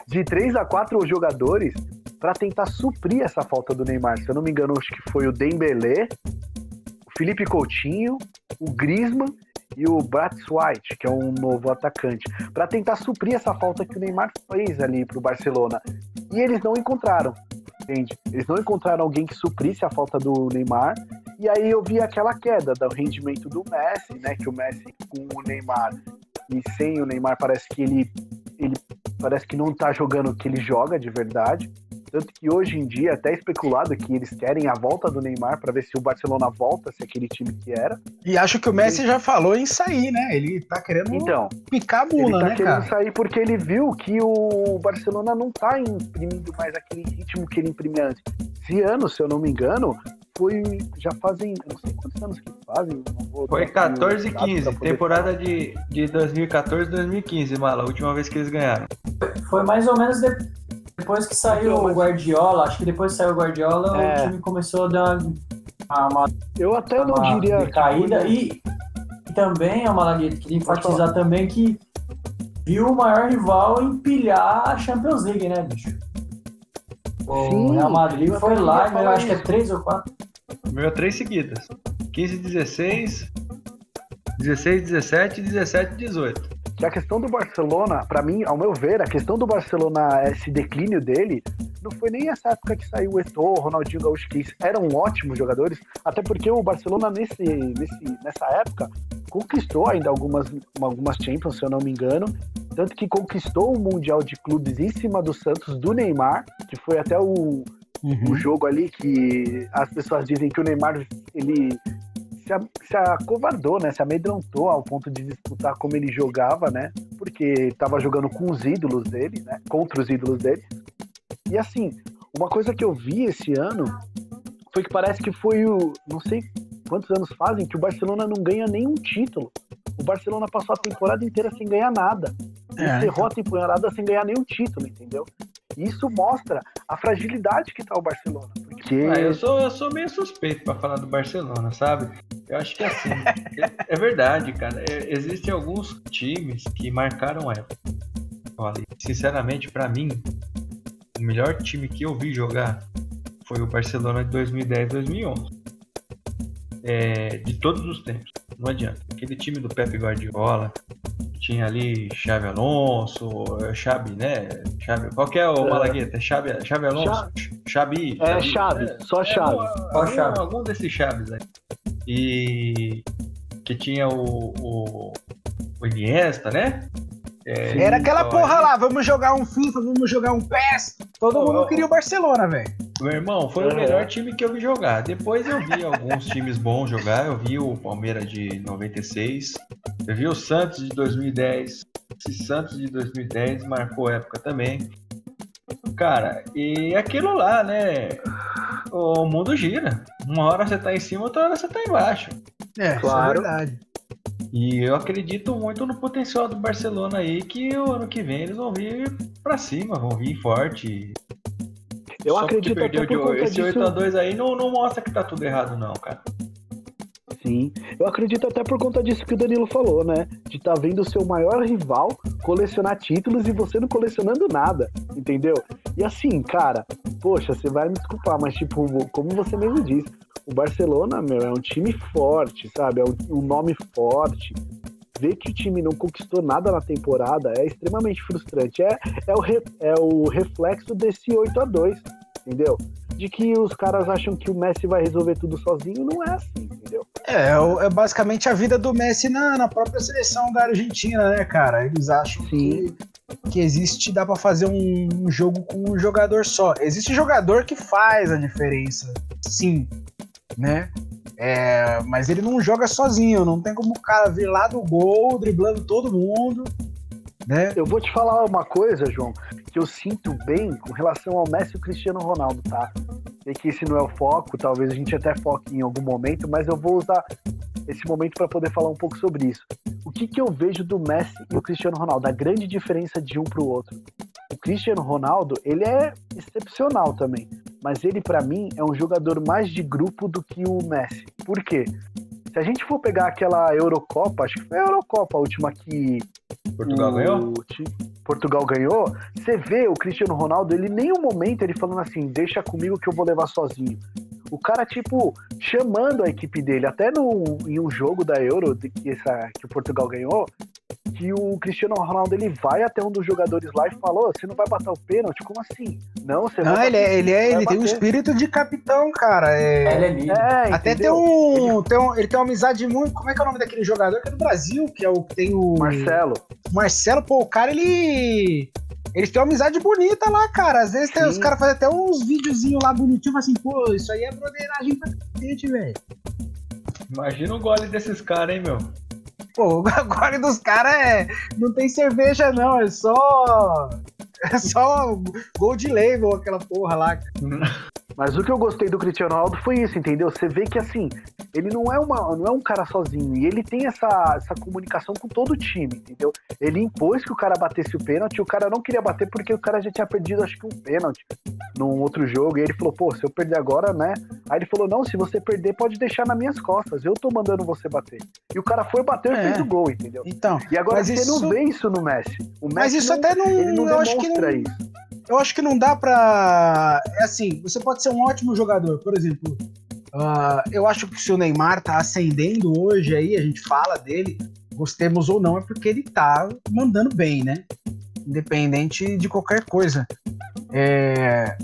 [0.08, 1.74] de três a quatro jogadores
[2.20, 4.18] para tentar suprir essa falta do Neymar.
[4.20, 6.08] Se eu não me engano, acho que foi o Dembélé,
[7.06, 8.18] o Felipe Coutinho,
[8.60, 9.36] o Griezmann
[9.76, 14.00] e o White, que é um novo atacante, para tentar suprir essa falta que o
[14.00, 15.82] Neymar fez ali para o Barcelona.
[16.32, 17.34] E eles não encontraram,
[17.82, 18.18] entende?
[18.32, 20.96] Eles não encontraram alguém que suprisse a falta do Neymar.
[21.38, 24.36] E aí eu vi aquela queda do rendimento do Messi, né?
[24.36, 25.94] Que o Messi com o Neymar
[26.50, 28.10] e sem o Neymar parece que ele,
[28.58, 28.74] ele
[29.20, 31.72] parece que não tá jogando o que ele joga de verdade.
[32.12, 35.60] Tanto que hoje em dia é até especulado que eles querem a volta do Neymar
[35.60, 38.00] para ver se o Barcelona volta a ser aquele time que era.
[38.26, 40.36] E acho que o Messi já falou em sair, né?
[40.36, 42.90] Ele tá querendo então, picar a mula, ele tá né, querendo cara?
[42.90, 47.70] sair porque ele viu que o Barcelona não tá imprimindo mais aquele ritmo que ele
[47.70, 48.24] imprimia antes.
[48.64, 49.98] Esse ano, se eu não me engano,
[50.38, 50.62] foi.
[50.98, 51.54] Já fazem.
[51.68, 53.04] Não sei quantos anos que fazem.
[53.50, 54.76] Foi 14 e 15.
[54.80, 57.84] Temporada de, de 2014 2015, Mala.
[57.84, 58.86] A última vez que eles ganharam.
[59.50, 60.30] Foi mais ou menos de,
[61.08, 62.66] depois que saiu o Guardiola.
[62.66, 64.14] Acho que depois que saiu o Guardiola, é.
[64.14, 66.26] o time começou a dar uma.
[66.60, 67.66] Eu até não diria.
[67.70, 68.28] Caída.
[68.28, 68.62] E,
[69.30, 71.80] e também, é uma queria enfatizar também que
[72.66, 75.98] viu o maior rival empilhar a Champions League, né, bicho?
[77.26, 80.14] O Real Madrid foi lá, eu acho que é 3 ou 4.
[80.72, 81.68] Ganhou três seguidas.
[82.12, 83.32] 15, 16,
[84.40, 86.57] 16, 17 e 17, 18.
[86.78, 90.52] Que a questão do Barcelona, para mim, ao meu ver, a questão do Barcelona, esse
[90.52, 91.44] declínio dele,
[91.82, 95.38] não foi nem essa época que saiu o Eto'o, o Ronaldinho Gaúcho, que eram ótimos
[95.38, 98.90] jogadores, até porque o Barcelona, nesse, nesse, nessa época,
[99.30, 100.48] conquistou ainda algumas,
[100.80, 102.28] algumas Champions, se eu não me engano,
[102.76, 107.00] tanto que conquistou o Mundial de Clubes em cima do Santos, do Neymar, que foi
[107.00, 107.64] até o,
[108.04, 108.32] uhum.
[108.32, 111.78] o jogo ali que as pessoas dizem que o Neymar ele
[112.48, 113.92] se, acovardou, né?
[113.92, 116.92] Se amedrontou ao ponto de disputar como ele jogava, né?
[117.18, 119.60] Porque estava jogando com os ídolos dele, né?
[119.70, 120.64] Contra os ídolos dele.
[121.50, 121.92] E assim,
[122.38, 123.86] uma coisa que eu vi esse ano
[124.74, 125.94] foi que parece que foi o.
[126.10, 126.44] Não sei
[126.88, 129.52] quantos anos fazem que o Barcelona não ganha nenhum título.
[130.00, 132.36] O Barcelona passou a temporada inteira sem ganhar nada.
[132.78, 133.26] É, encerrou então.
[133.26, 135.26] a temporada sem ganhar nenhum título, entendeu?
[135.76, 138.50] Isso mostra a fragilidade que está o Barcelona.
[138.68, 138.96] Porque...
[138.96, 142.10] Ah, eu, sou, eu sou meio suspeito para falar do Barcelona, sabe?
[142.48, 143.10] Eu acho que é assim,
[143.62, 144.84] é, é, verdade, cara.
[144.90, 147.78] É, existem alguns times que marcaram época.
[148.58, 150.10] Olha, sinceramente, para mim,
[151.20, 152.80] o melhor time que eu vi jogar
[153.46, 155.58] foi o Barcelona de 2010 2011.
[156.90, 159.02] É, de todos os tempos, não adianta.
[159.12, 160.72] Aquele time do Pepe Guardiola,
[161.40, 163.30] tinha ali Xavi Alonso,
[163.74, 164.48] Xabi, né?
[164.80, 165.70] Xabi, qual que é o é.
[165.70, 166.20] Malagueta?
[166.20, 167.30] Xabi, Xabi Alonso?
[167.68, 168.18] Xabi?
[168.22, 169.58] É, Xabi, é, só Xabi.
[169.58, 171.40] É, algum, algum desses Chaves aí.
[172.08, 173.04] E
[173.66, 175.14] que tinha o, o,
[175.82, 176.88] o Iniesta, né?
[177.48, 180.98] É, Era aquela porra lá, vamos jogar um FIFA, vamos jogar um PES.
[181.18, 182.70] Todo oh, mundo queria o Barcelona, velho.
[183.00, 185.02] Meu irmão, foi o melhor time que eu vi jogar.
[185.02, 187.26] Depois eu vi alguns times bons jogar.
[187.26, 189.54] Eu vi o Palmeiras de 96,
[190.06, 191.86] eu vi o Santos de 2010.
[192.28, 194.90] Esse Santos de 2010 marcou época também.
[195.96, 198.10] Cara, e aquilo lá, né?
[198.92, 200.04] O mundo gira.
[200.28, 202.30] Uma hora você tá em cima, outra hora você tá embaixo.
[202.78, 203.40] É, claro.
[203.40, 203.87] isso é verdade.
[204.54, 208.58] E eu acredito muito no potencial do Barcelona aí, que o ano que vem eles
[208.58, 209.12] vão vir
[209.44, 211.14] pra cima, vão vir forte.
[212.24, 213.80] Eu Só acredito até por conta esse disso...
[213.80, 216.22] 8x2 aí não, não mostra que tá tudo errado, não, cara.
[217.48, 220.28] Sim, eu acredito até por conta disso que o Danilo falou, né?
[220.50, 222.10] De estar tá vendo o seu maior rival
[222.44, 225.54] colecionar títulos e você não colecionando nada, entendeu?
[225.96, 226.86] E assim, cara,
[227.22, 230.12] poxa, você vai me desculpar, mas tipo, como você mesmo disse,
[230.46, 233.00] o Barcelona, meu, é um time forte, sabe?
[233.00, 234.54] É um, nome forte.
[235.18, 238.84] Ver que o time não conquistou nada na temporada é extremamente frustrante.
[238.84, 241.98] É, é, o, re, é o reflexo desse 8 a 2
[242.48, 242.78] entendeu?
[243.16, 246.50] De que os caras acham que o Messi vai resolver tudo sozinho, não é assim,
[246.56, 247.06] entendeu?
[247.26, 251.44] É, é, é basicamente a vida do Messi na, na própria seleção da Argentina, né,
[251.44, 251.86] cara?
[251.86, 252.50] Eles acham Sim.
[252.50, 256.74] que, que existe, dá para fazer um, um jogo com um jogador só.
[256.80, 259.88] Existe jogador que faz a diferença, sim,
[260.58, 260.90] né?
[261.36, 265.38] É, mas ele não joga sozinho, não tem como o cara vir lá do gol,
[265.38, 266.64] driblando todo mundo.
[267.48, 267.72] Né?
[267.78, 269.32] Eu vou te falar uma coisa, João,
[269.72, 272.92] que eu sinto bem com relação ao Messi e o Cristiano Ronaldo, tá?
[273.46, 276.46] E que esse não é o foco, talvez a gente até foque em algum momento,
[276.50, 277.24] mas eu vou usar
[277.88, 279.66] esse momento para poder falar um pouco sobre isso.
[280.04, 282.28] O que, que eu vejo do Messi e o Cristiano Ronaldo?
[282.28, 283.98] A grande diferença de um para o outro.
[284.52, 287.48] O Cristiano Ronaldo, ele é excepcional também,
[287.82, 291.26] mas ele para mim é um jogador mais de grupo do que o Messi.
[291.46, 291.86] Por quê?
[292.58, 296.18] Se a gente for pegar aquela Eurocopa, acho que foi a Eurocopa a última que
[296.76, 297.14] Portugal o...
[297.14, 297.54] ganhou?
[298.26, 302.64] Portugal ganhou, você vê o Cristiano Ronaldo, ele em nenhum momento ele falando assim, deixa
[302.64, 304.00] comigo que eu vou levar sozinho.
[304.50, 309.10] O cara, tipo, chamando a equipe dele, até no, em um jogo da Euro que,
[309.10, 310.46] essa, que o Portugal ganhou,
[311.18, 314.56] que o Cristiano Ronaldo ele vai até um dos jogadores lá e falou: você não
[314.56, 315.44] vai bater o pênalti?
[315.44, 316.00] Como assim?
[316.24, 316.82] Não, você não.
[316.82, 319.60] ele, é, ele, é, ele tem um espírito de capitão, cara.
[319.60, 320.32] É, ele é lindo.
[320.32, 322.16] É, até tem um, tem um.
[322.16, 323.14] Ele tem uma amizade muito.
[323.14, 325.24] Como é que é o nome daquele jogador que é do Brasil, que é o
[325.24, 325.76] que tem o.
[325.78, 326.34] Marcelo.
[326.72, 328.72] Marcelo, pô, o cara, ele.
[329.16, 330.84] Eles têm uma amizade bonita lá, cara.
[330.84, 334.24] Às vezes tem, os caras fazem até uns videozinhos lá bonitinhos, assim, pô, isso aí
[334.24, 335.94] é broderagem pra cacete, velho.
[337.12, 338.78] Imagina o gole desses caras, hein, meu?
[339.56, 341.28] Pô, o gole dos caras é.
[341.58, 343.90] Não tem cerveja, não, é só.
[344.52, 345.20] É só
[345.58, 347.20] Gold Label, aquela porra lá.
[348.16, 350.30] Mas o que eu gostei do Cristiano Ronaldo foi isso, entendeu?
[350.30, 351.10] Você vê que assim,
[351.54, 353.36] ele não é, uma, não é um cara sozinho.
[353.36, 356.32] E ele tem essa, essa comunicação com todo o time, entendeu?
[356.60, 359.60] Ele impôs que o cara batesse o pênalti, o cara não queria bater porque o
[359.60, 361.26] cara já tinha perdido, acho que um pênalti
[361.78, 362.58] num outro jogo.
[362.58, 364.14] E ele falou, pô, se eu perder agora, né?
[364.50, 367.06] Aí ele falou, não, se você perder, pode deixar nas minhas costas.
[367.06, 368.20] Eu tô mandando você bater.
[368.54, 369.40] E o cara foi bater é.
[369.40, 370.24] e fez o gol, entendeu?
[370.26, 370.60] Então.
[370.72, 371.42] E agora você isso...
[371.42, 372.38] não vê isso no Messi.
[372.62, 373.50] O Messi mas isso não, até não.
[373.50, 374.50] Ele não eu acho que não...
[374.50, 377.02] isso eu acho que não dá pra.
[377.20, 378.98] É assim, você pode ser um ótimo jogador.
[379.00, 379.58] Por exemplo,
[380.14, 384.38] uh, eu acho que se o Neymar tá ascendendo hoje aí, a gente fala dele,
[384.76, 387.64] gostemos ou não, é porque ele tá mandando bem, né?
[388.26, 390.08] Independente de qualquer coisa.
[390.72, 391.58] É...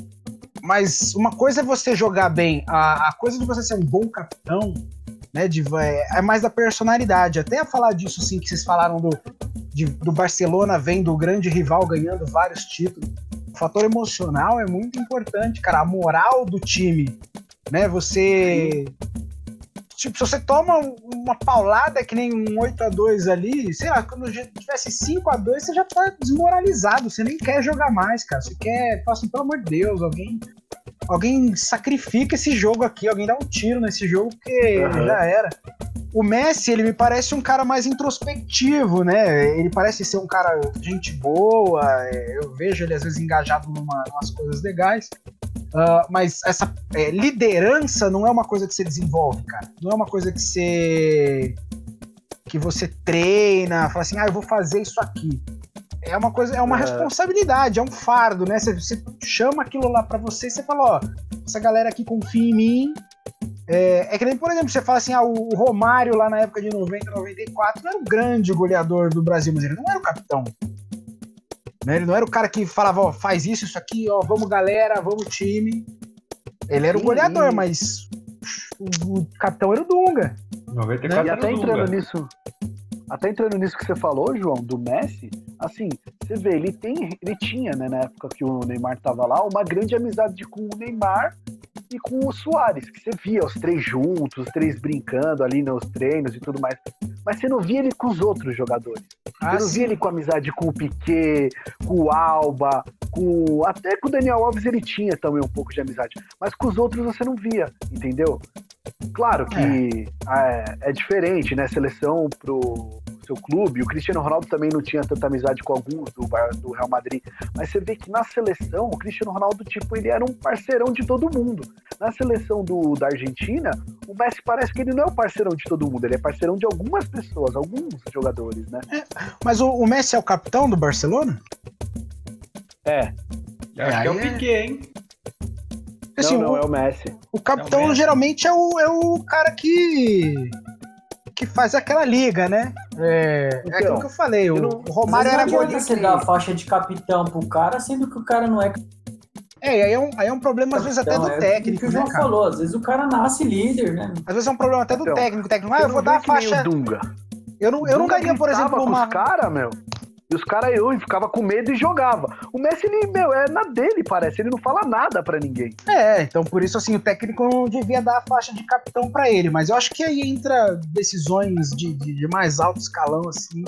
[0.62, 4.08] Mas uma coisa é você jogar bem, a, a coisa de você ser um bom
[4.08, 4.74] capitão,
[5.34, 5.48] né?
[5.48, 7.40] De, é, é mais da personalidade.
[7.40, 9.10] Até a falar disso, sim, que vocês falaram do,
[9.74, 13.10] de, do Barcelona vendo o grande rival ganhando vários títulos.
[13.54, 15.82] O fator emocional é muito importante, cara.
[15.82, 17.20] A moral do time,
[17.72, 17.88] né?
[17.88, 18.86] Você.
[19.96, 20.80] Tipo, se você toma
[21.14, 25.38] uma paulada que nem um 8 a 2 ali, sei lá, quando tivesse 5 a
[25.38, 28.42] 2 você já tá desmoralizado, você nem quer jogar mais, cara.
[28.42, 30.40] Você quer, fala assim, pelo amor de Deus, alguém
[31.08, 35.06] alguém sacrifica esse jogo aqui, alguém dá um tiro nesse jogo, porque uhum.
[35.06, 35.50] já era.
[36.14, 39.58] O Messi, ele me parece um cara mais introspectivo, né?
[39.58, 44.04] Ele parece ser um cara gente boa, é, eu vejo ele às vezes engajado numa,
[44.12, 45.10] umas coisas legais.
[45.74, 49.72] Uh, mas essa é, liderança não é uma coisa que você desenvolve, cara.
[49.82, 51.56] Não é uma coisa que você
[52.46, 55.42] que você treina, fala assim, ah, eu vou fazer isso aqui.
[56.04, 56.82] É uma coisa, é uma é.
[56.82, 58.60] responsabilidade, é um fardo, né?
[58.60, 61.00] Você, você chama aquilo lá para você e você fala, ó,
[61.48, 62.94] essa galera aqui confia em mim,
[63.68, 66.62] é, é, que nem, por exemplo, você fala assim, ah, o Romário lá na época
[66.62, 70.02] de 90, 94 não era o grande goleador do Brasil, mas ele não era o
[70.02, 70.44] capitão.
[71.86, 71.98] Né?
[71.98, 75.02] Ele não era o cara que falava, ó, faz isso, isso aqui, ó, vamos galera,
[75.02, 75.86] vamos time.
[76.70, 78.08] Ele era o goleador, mas
[78.80, 80.36] o, o capitão era o Dunga.
[80.68, 81.26] 94 né?
[81.26, 81.96] E até entrando Dunga.
[81.96, 82.28] nisso,
[83.10, 85.30] até entrando nisso que você falou, João, do Messi,
[85.60, 85.90] assim,
[86.22, 89.64] você vê, ele tem, ele tinha, né, na época que o Neymar tava lá, uma
[89.64, 91.38] grande amizade com o Neymar
[91.94, 95.84] e com o Soares, que você via os três juntos, os três brincando ali nos
[95.92, 96.76] treinos e tudo mais.
[97.26, 99.04] Mas você não via ele com os outros jogadores.
[99.42, 99.74] Ah, você não sim.
[99.76, 101.50] via ele com amizade com o Piquet,
[101.86, 103.66] com o Alba, com.
[103.66, 106.16] Até com o Daniel Alves ele tinha também um pouco de amizade.
[106.40, 108.40] Mas com os outros você não via, entendeu?
[109.14, 111.68] Claro que é, é, é diferente, né?
[111.68, 113.82] Seleção pro seu clube.
[113.82, 117.24] O Cristiano Ronaldo também não tinha tanta amizade com alguns do, do Real Madrid.
[117.56, 121.06] Mas você vê que na seleção, o Cristiano Ronaldo, tipo, ele era um parceirão de
[121.06, 121.64] todo mundo.
[122.00, 123.72] Na seleção do, da Argentina,
[124.08, 126.56] o Messi parece que ele não é o parceirão de todo mundo, ele é parceirão
[126.56, 128.82] de algumas pessoas, alguns jogadores, né?
[128.92, 129.04] É,
[129.44, 131.40] mas o, o, Messi é o capitão do Barcelona?
[132.86, 133.14] É.
[133.78, 134.80] Acho que é o Piquet, hein?
[136.16, 137.16] Assim, não, não, o, é o Messi.
[137.32, 138.02] O capitão é o Messi.
[138.02, 140.50] geralmente é o, é o cara que
[141.36, 142.74] que faz aquela liga, né?
[142.98, 144.52] É, então, é aquilo que eu falei.
[144.52, 145.80] O, não, o Romário era gordinho.
[145.80, 148.72] Você dá a faixa de capitão pro cara, sendo que o cara não é.
[149.62, 151.80] É, aí é um, aí é um problema, às vezes, até do é técnico.
[151.80, 154.14] que o João né, falou, às vezes o cara nasce líder, né?
[154.26, 155.46] Às vezes é um problema até do então, técnico.
[155.46, 156.64] O técnico, ah, eu vou dar a faixa.
[156.64, 157.00] Dunga.
[157.60, 159.08] Eu não, eu não daria, por exemplo, uma.
[159.08, 159.70] cara, meu.
[160.34, 162.36] E os caras, eu ficava com medo e jogava.
[162.52, 164.42] O Messi, ele, meu, é na dele, parece.
[164.42, 165.70] Ele não fala nada para ninguém.
[165.88, 169.30] É, então por isso, assim, o técnico não devia dar a faixa de capitão para
[169.30, 169.52] ele.
[169.52, 173.64] Mas eu acho que aí entra decisões de, de, de mais alto escalão, assim.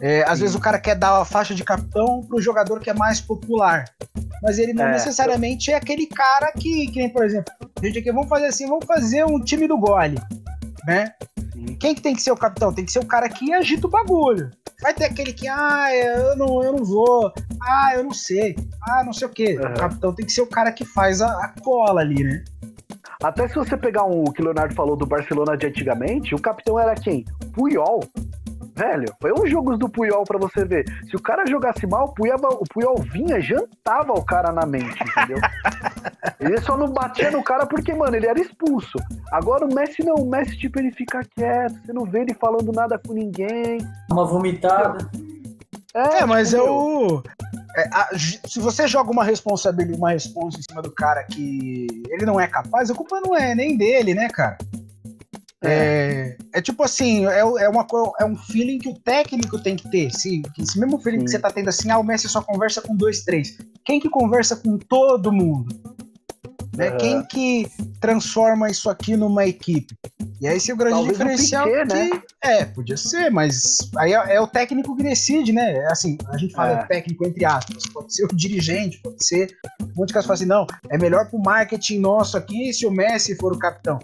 [0.00, 2.94] É, às vezes o cara quer dar a faixa de capitão pro jogador que é
[2.94, 3.86] mais popular.
[4.42, 8.12] Mas ele não é, necessariamente é aquele cara que, que nem, por exemplo, gente aqui,
[8.12, 10.20] vamos fazer assim, vamos fazer um time do gole,
[10.86, 11.12] né?
[11.80, 12.72] Quem que tem que ser o capitão?
[12.72, 14.50] Tem que ser o cara que agita o bagulho.
[14.80, 19.02] Vai ter aquele que, ah, eu não, eu não vou, ah, eu não sei, ah,
[19.04, 19.58] não sei o quê.
[19.58, 19.72] Uhum.
[19.72, 22.44] O capitão tem que ser o cara que faz a, a cola ali, né?
[23.22, 26.40] Até se você pegar um, o que o Leonardo falou do Barcelona de antigamente, o
[26.40, 27.24] capitão era quem?
[27.52, 28.04] Puyol.
[28.78, 30.84] Velho, foi uns jogos do Puyol para você ver.
[31.10, 35.02] Se o cara jogasse mal, o Puyol, o Puyol vinha, jantava o cara na mente,
[35.02, 35.38] entendeu?
[36.38, 38.96] ele só não batia no cara porque, mano, ele era expulso.
[39.32, 42.70] Agora o Messi não, o Messi, tipo, ele fica quieto, você não vê ele falando
[42.70, 43.78] nada com ninguém.
[44.12, 45.10] Uma vomitada.
[45.92, 47.22] É, é mas tipo, eu.
[47.76, 52.24] É, a, se você joga uma responsabilidade, uma responsa em cima do cara que ele
[52.24, 54.56] não é capaz, a culpa não é nem dele, né, cara?
[55.62, 57.86] É, é, tipo assim, é, é, uma,
[58.20, 60.10] é um feeling que o técnico tem que ter.
[60.12, 61.24] Se, esse mesmo feeling Sim.
[61.24, 63.58] que você tá tendo assim, ah, o Messi só conversa com dois, três.
[63.84, 65.74] Quem que conversa com todo mundo?
[66.76, 66.90] Né?
[66.90, 66.96] Uhum.
[66.98, 67.66] Quem que
[68.00, 69.96] transforma isso aqui numa equipe?
[70.40, 72.10] E aí esse é o grande Talvez diferencial que, né?
[72.40, 75.84] É, podia ser, mas aí é, é, o técnico que decide, né?
[75.90, 76.86] Assim, a gente fala é.
[76.86, 79.48] técnico entre aspas, pode ser o dirigente, pode ser.
[79.48, 83.52] De casos falam assim, não, é melhor pro marketing nosso aqui se o Messi for
[83.52, 83.98] o capitão.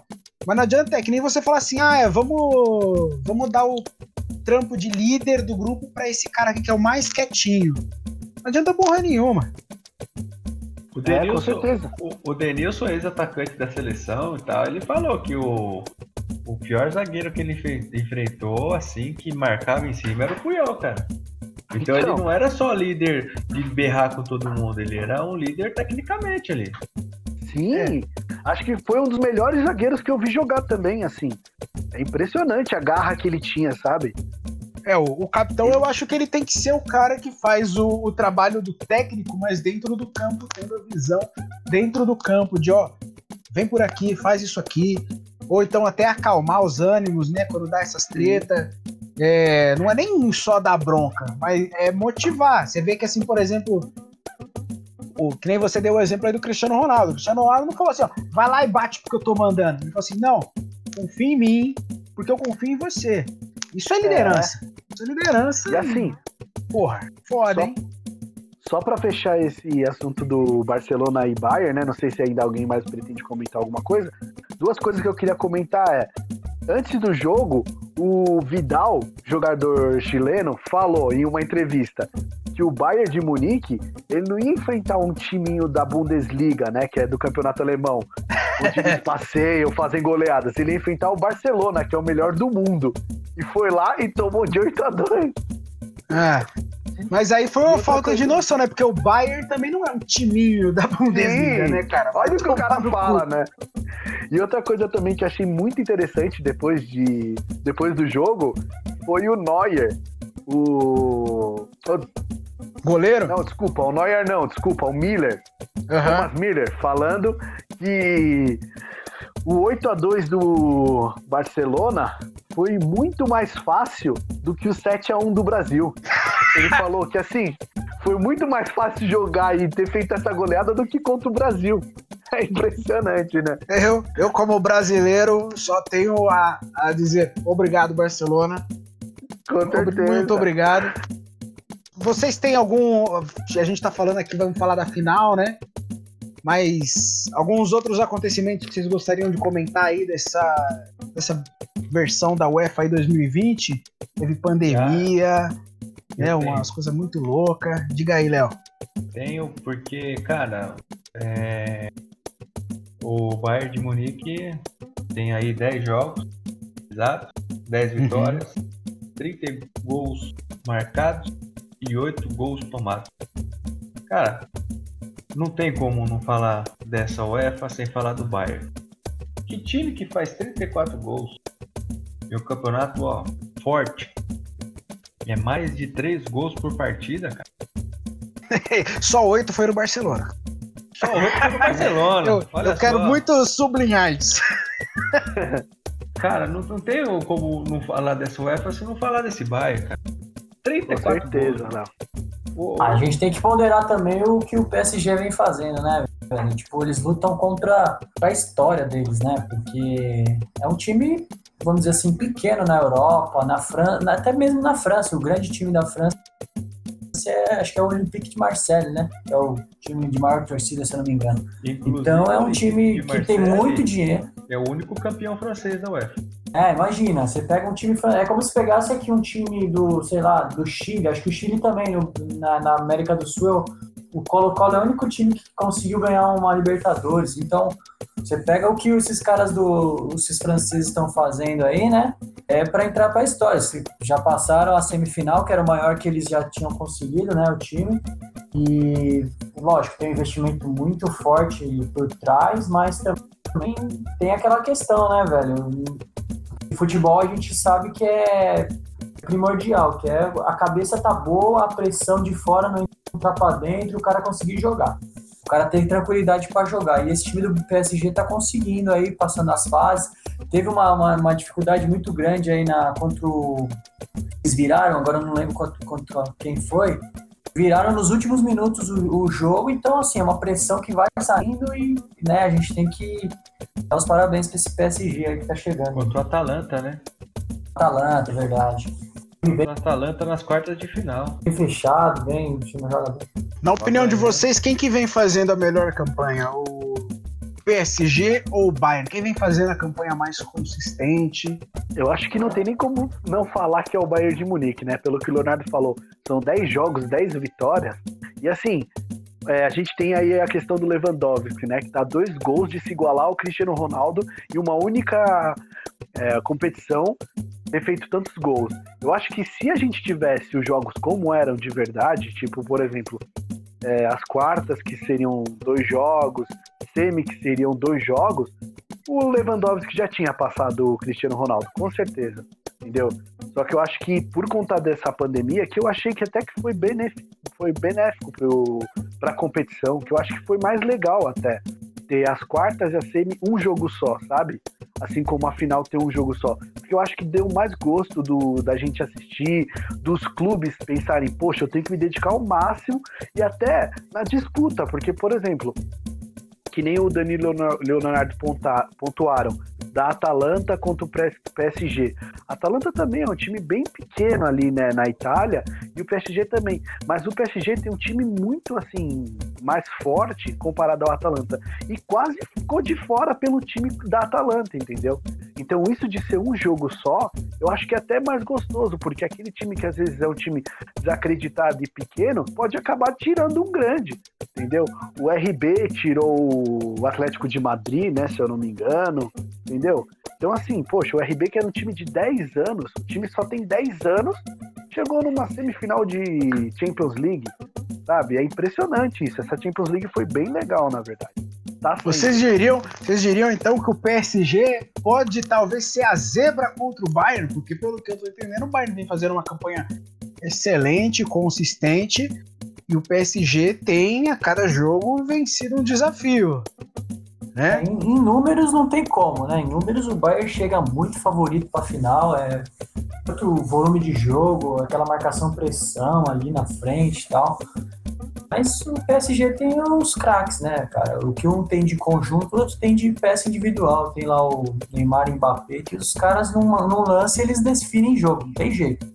[0.45, 3.83] Mas não adianta, é que nem você falar assim, ah, é, vamos, vamos dar o
[4.43, 7.73] trampo de líder do grupo para esse cara aqui que é o mais quietinho.
[8.43, 9.51] Não adianta porra nenhuma.
[10.95, 15.83] O Denilson, é, o, o Denilson, ex-atacante da seleção e tal, ele falou que o,
[16.45, 17.53] o pior zagueiro que ele
[17.93, 21.05] enfrentou, assim, que marcava em cima era o Puyol, cara.
[21.75, 25.35] Então, então, ele não era só líder de berrar com todo mundo, ele era um
[25.35, 26.71] líder tecnicamente ali.
[27.55, 28.01] Sim, é.
[28.43, 31.29] acho que foi um dos melhores zagueiros que eu vi jogar também, assim.
[31.93, 34.13] É impressionante a garra que ele tinha, sabe?
[34.85, 37.77] É, o, o capitão eu acho que ele tem que ser o cara que faz
[37.77, 41.19] o, o trabalho do técnico, mas dentro do campo, tendo a visão
[41.69, 42.91] dentro do campo, de ó,
[43.51, 44.97] vem por aqui, faz isso aqui,
[45.47, 48.75] ou então até acalmar os ânimos, né, quando dá essas tretas.
[49.17, 52.67] É, não é nem só dar bronca, mas é motivar.
[52.67, 53.79] Você vê que, assim, por exemplo,
[55.17, 57.11] o, que nem você deu o exemplo aí do Cristiano Ronaldo.
[57.11, 59.83] O Cristiano Ronaldo não falou assim, ó, vai lá e bate porque eu tô mandando.
[59.83, 60.39] Ele falou assim, não,
[60.95, 61.75] confia em mim,
[62.15, 63.25] porque eu confio em você.
[63.73, 64.59] Isso é liderança.
[64.63, 64.93] É.
[64.93, 65.69] Isso é liderança.
[65.69, 66.15] E assim,
[66.69, 67.75] porra, foda, só, hein?
[68.69, 71.85] Só para fechar esse assunto do Barcelona e Bayern, né?
[71.85, 74.11] Não sei se ainda alguém mais pretende comentar alguma coisa.
[74.57, 76.09] Duas coisas que eu queria comentar é,
[76.67, 77.63] antes do jogo,
[77.99, 82.09] o Vidal, jogador chileno, falou em uma entrevista
[82.55, 87.01] que o Bayern de Munique, ele não ia enfrentar um timinho da Bundesliga, né, que
[87.01, 87.99] é do campeonato alemão,
[88.61, 90.57] onde eles passeiam, fazem goleadas.
[90.57, 92.93] Ele ia enfrentar o Barcelona, que é o melhor do mundo.
[93.37, 95.33] E foi lá e tomou de 8 a 2.
[96.11, 96.45] É.
[97.09, 98.67] Mas aí foi uma falta de noção, né?
[98.67, 101.73] Porque o Bayern também não é um timinho da Bundesliga, Sim.
[101.73, 102.11] né, cara?
[102.13, 103.45] Olha o que o cara fala, né?
[104.31, 108.53] E outra coisa também que achei muito interessante depois, de, depois do jogo
[109.05, 109.97] foi o Neuer.
[110.47, 111.67] O.
[112.83, 113.27] Goleiro?
[113.27, 115.41] Não, desculpa, o Neuer não, desculpa, o Miller.
[115.77, 115.85] Uhum.
[115.87, 117.37] Thomas Miller, falando
[117.79, 118.59] que
[119.43, 122.17] o 8 a 2 do Barcelona
[122.53, 125.93] foi muito mais fácil do que o 7 a 1 do Brasil.
[126.55, 127.55] Ele falou que assim,
[128.03, 131.79] foi muito mais fácil jogar e ter feito essa goleada do que contra o Brasil.
[132.33, 133.57] É impressionante, né?
[133.69, 138.65] Eu, eu como brasileiro, só tenho a, a dizer obrigado, Barcelona.
[139.47, 140.11] Com certeza.
[140.11, 140.91] Muito obrigado
[142.05, 143.05] vocês têm algum.
[143.17, 145.57] A gente tá falando aqui, vamos falar da final, né?
[146.43, 150.55] Mas alguns outros acontecimentos que vocês gostariam de comentar aí dessa,
[151.15, 151.43] dessa
[151.91, 153.83] versão da UEFA aí 2020?
[154.13, 155.49] Teve pandemia,
[156.17, 156.33] né?
[156.35, 157.85] Umas coisas muito loucas.
[157.89, 158.49] Diga aí, Léo.
[159.13, 160.75] Tenho, porque, cara,
[161.15, 161.91] é...
[163.03, 164.51] o Bayern de Munique
[165.13, 166.27] tem aí 10 jogos,
[166.91, 167.33] exato,
[167.69, 167.99] 10 uhum.
[167.99, 168.69] vitórias, uhum.
[169.15, 170.33] 30 gols
[170.67, 171.33] marcados
[171.87, 173.09] e 8 gols tomados.
[174.07, 174.47] Cara,
[175.35, 178.71] não tem como não falar dessa UEFA sem falar do Bayern.
[179.47, 181.35] Que time que faz 34 gols
[182.29, 183.23] e o campeonato ó,
[183.61, 184.11] forte
[185.31, 187.79] é mais de 3 gols por partida, cara.
[189.01, 190.33] Só 8 foi no Barcelona.
[190.93, 192.27] Só 8 foi no Barcelona.
[192.27, 194.41] eu, eu quero muito sublinhar isso.
[196.15, 199.99] cara, não, não tem como não falar dessa UEFA se não falar desse Bayern, cara.
[200.63, 201.73] 34 Com certeza, gols.
[201.73, 202.81] Não.
[202.81, 206.05] A gente tem que ponderar também o que o PSG vem fazendo, né?
[206.55, 209.35] Tipo, eles lutam contra a história deles, né?
[209.49, 210.23] Porque
[210.61, 211.27] é um time,
[211.63, 215.15] vamos dizer assim, pequeno na Europa, na França, até mesmo na França.
[215.15, 216.17] O grande time da França
[217.27, 219.09] é, acho que é o Olympique de Marseille, né?
[219.29, 221.45] É o time de maior torcida, se eu não me engano.
[221.63, 224.29] Inclusive, então é um time que tem muito dinheiro.
[224.49, 226.13] É o único campeão francês da UEFA.
[226.53, 227.97] É, imagina, você pega um time.
[228.15, 231.07] É como se pegasse aqui um time do, sei lá, do Chile.
[231.07, 233.65] Acho que o Chile também, no, na, na, América do Sul,
[234.15, 237.35] o Colo-Colo é o único time que conseguiu ganhar uma Libertadores.
[237.37, 237.67] Então,
[238.17, 240.07] você pega o que esses caras do.
[240.15, 242.15] esses franceses estão fazendo aí, né?
[242.47, 243.59] É para entrar para a história.
[244.01, 247.43] Já passaram a semifinal, que era o maior que eles já tinham conseguido, né?
[247.51, 248.01] O time.
[248.53, 253.03] E, lógico, tem um investimento muito forte por trás, mas
[253.43, 253.75] também
[254.17, 255.83] tem aquela questão, né, velho?
[256.73, 258.67] futebol a gente sabe que é
[259.21, 262.85] primordial, que é a cabeça tá boa, a pressão de fora não
[263.15, 264.99] entrar para dentro, o cara conseguir jogar.
[265.45, 267.07] O cara tem tranquilidade para jogar.
[267.07, 270.09] E esse time do PSG tá conseguindo aí, passando as fases.
[270.49, 273.69] Teve uma, uma, uma, dificuldade muito grande aí na, contra o.
[274.43, 276.99] Eles viraram, agora eu não lembro contra, contra quem foi.
[277.55, 281.73] Viraram nos últimos minutos o, o, jogo, então assim, é uma pressão que vai saindo
[281.73, 281.95] e
[282.27, 283.29] né, a gente tem que
[283.87, 285.93] dar os parabéns para esse PSG aí que tá chegando.
[285.93, 286.99] Contra o Atalanta, né?
[287.73, 289.14] Atalanta, é verdade.
[289.47, 291.39] O Atalanta nas quartas de final.
[291.43, 293.45] Bem fechado, bem, o time joga bem.
[293.61, 296.49] Na opinião de vocês, quem que vem fazendo a melhor campanha?
[296.51, 296.95] O
[297.63, 299.09] PSG ou o Bayern?
[299.09, 301.59] Quem vem fazendo a campanha mais consistente?
[301.95, 304.85] Eu acho que não tem nem como não falar que é o Bayern de Munique,
[304.85, 304.97] né?
[304.97, 305.95] Pelo que o Leonardo falou.
[306.27, 307.95] São 10 jogos, 10 vitórias.
[308.41, 308.83] E assim,
[309.47, 311.79] é, a gente tem aí a questão do Lewandowski, né?
[311.79, 314.21] Que tá dois gols de se igualar ao Cristiano Ronaldo
[314.53, 315.55] em uma única
[316.15, 317.03] é, competição
[317.75, 318.73] ter feito tantos gols.
[319.01, 322.81] Eu acho que se a gente tivesse os jogos como eram de verdade, tipo, por
[322.81, 323.19] exemplo,
[323.83, 326.47] é, as quartas que seriam dois jogos,
[326.93, 328.49] semi que seriam dois jogos,
[329.09, 332.45] o Lewandowski já tinha passado o Cristiano Ronaldo, com certeza
[332.81, 333.09] entendeu?
[333.53, 336.61] Só que eu acho que por conta dessa pandemia, que eu achei que até que
[336.61, 338.31] foi benéfico, foi benéfico
[339.19, 341.61] para a competição, que eu acho que foi mais legal até
[342.07, 344.61] ter as quartas e a semi um jogo só, sabe?
[345.01, 346.55] Assim como a final ter um jogo só.
[346.73, 349.67] Porque eu acho que deu mais gosto do, da gente assistir,
[350.01, 353.01] dos clubes pensarem, poxa, eu tenho que me dedicar ao máximo
[353.35, 355.73] e até na disputa, porque, por exemplo,
[356.75, 357.53] que nem o Danilo
[357.87, 358.35] Leonardo
[358.97, 359.57] pontuaram,
[359.93, 362.13] da Atalanta contra o PSG.
[362.45, 365.63] A Atalanta também é um time bem pequeno ali, né, na Itália,
[365.95, 366.83] e o PSG também.
[367.07, 369.23] Mas o PSG tem um time muito, assim,
[369.61, 371.57] mais forte comparado ao Atalanta.
[371.87, 375.21] E quase ficou de fora pelo time da Atalanta, entendeu?
[375.57, 379.23] Então, isso de ser um jogo só, eu acho que é até mais gostoso, porque
[379.23, 380.61] aquele time que às vezes é um time
[380.99, 384.19] desacreditado e pequeno, pode acabar tirando um grande,
[384.57, 384.83] entendeu?
[385.17, 389.31] O RB tirou o Atlético de Madrid, né, se eu não me engano,
[389.65, 390.07] entendeu?
[390.37, 393.43] Então, assim, poxa, o RB que era um time de 10 anos, o time só
[393.43, 394.35] tem 10 anos,
[394.93, 396.21] chegou numa semifinal de
[396.77, 397.45] Champions League,
[398.05, 398.37] sabe?
[398.37, 399.41] É impressionante isso.
[399.41, 401.33] Essa Champions League foi bem legal, na verdade.
[401.81, 407.05] Tá vocês, diriam, vocês diriam então que o PSG pode talvez ser a zebra contra
[407.05, 407.53] o Bayern?
[407.53, 409.87] Porque pelo que eu tô entendendo, o Bayern vem fazendo uma campanha
[410.41, 412.29] excelente, consistente,
[412.87, 416.63] e o PSG tem a cada jogo vencido um desafio.
[417.55, 417.83] Né?
[417.83, 419.61] Em, em, números não tem como, né?
[419.61, 422.63] Em números o Bayern chega muito favorito para a final, é
[423.23, 427.57] tanto volume de jogo, aquela marcação pressão ali na frente e tal.
[428.51, 431.25] Mas o PSG tem uns craques, né, cara?
[431.25, 434.11] O que um tem de conjunto, o outro tem de peça individual.
[434.11, 438.45] Tem lá o Neymar e Mbappé, que os caras num, num lance eles definem jogo,
[438.45, 439.07] não tem jeito.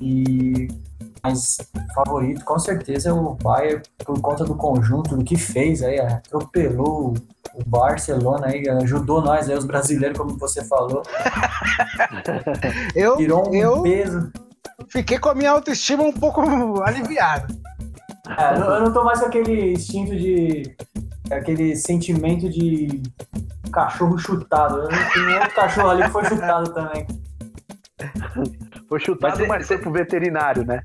[0.00, 0.68] E
[1.24, 1.56] Mas
[1.94, 7.14] favorito com certeza é o Bayern por conta do conjunto, do que fez aí, atropelou
[7.54, 11.02] o Barcelona aí, ajudou nós aí, os brasileiros, como você falou.
[12.94, 14.30] eu, Tirou um eu peso.
[14.88, 16.42] Fiquei com a minha autoestima um pouco
[16.84, 17.46] aliviada.
[18.38, 20.76] É, eu não tô mais com aquele instinto de.
[21.30, 23.02] aquele sentimento de
[23.72, 24.86] cachorro chutado.
[24.88, 27.06] Tem outro cachorro ali que foi chutado também.
[28.88, 30.82] Foi chutado, mas, mas foi pro veterinário, né?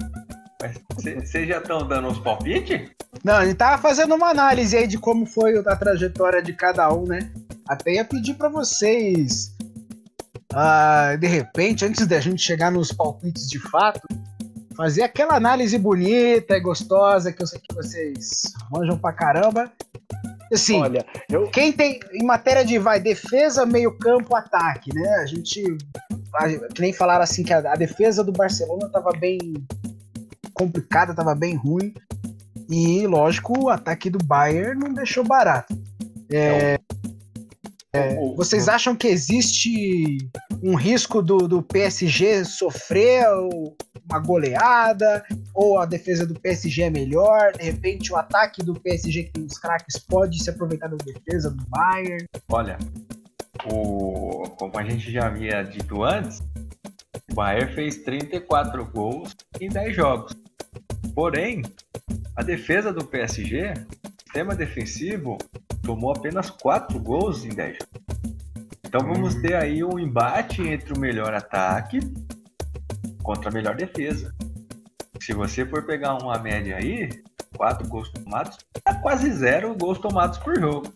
[0.93, 2.89] Vocês já estão dando uns palpites?
[3.23, 6.93] Não, a gente tava fazendo uma análise aí de como foi a trajetória de cada
[6.93, 7.31] um, né?
[7.67, 9.55] Até ia pedir para vocês,
[10.51, 14.01] uh, de repente, antes da gente chegar nos palpites de fato,
[14.75, 19.71] fazer aquela análise bonita e gostosa que eu sei que vocês manjam pra caramba.
[20.51, 21.49] Assim, Olha, eu...
[21.51, 25.07] quem tem em matéria de vai defesa, meio campo, ataque, né?
[25.21, 25.63] A gente
[26.73, 29.39] que nem falaram assim que a, a defesa do Barcelona estava bem
[30.59, 31.93] complicada, estava bem ruim.
[32.69, 35.73] E, lógico, o ataque do Bayern não deixou barato.
[36.29, 36.77] É,
[37.91, 40.17] é, vocês acham que existe
[40.61, 43.25] um risco do, do PSG sofrer
[44.07, 45.23] uma goleada?
[45.55, 47.53] Ou a defesa do PSG é melhor?
[47.53, 51.49] De repente, o ataque do PSG, que tem os craques, pode se aproveitar da defesa
[51.49, 52.25] do Bayern?
[52.51, 52.77] Olha,
[53.71, 56.43] o, como a gente já havia dito antes,
[57.31, 60.48] o Bayern fez 34 gols em 10 jogos.
[61.13, 61.61] Porém,
[62.35, 63.73] a defesa do PSG,
[64.23, 65.37] sistema defensivo,
[65.83, 67.99] tomou apenas 4 gols em 10 jogos.
[68.85, 71.99] Então vamos ter aí um embate entre o melhor ataque
[73.21, 74.33] contra a melhor defesa.
[75.21, 77.09] Se você for pegar uma média aí,
[77.55, 80.93] 4 gols tomados, é quase zero gols tomados por jogo.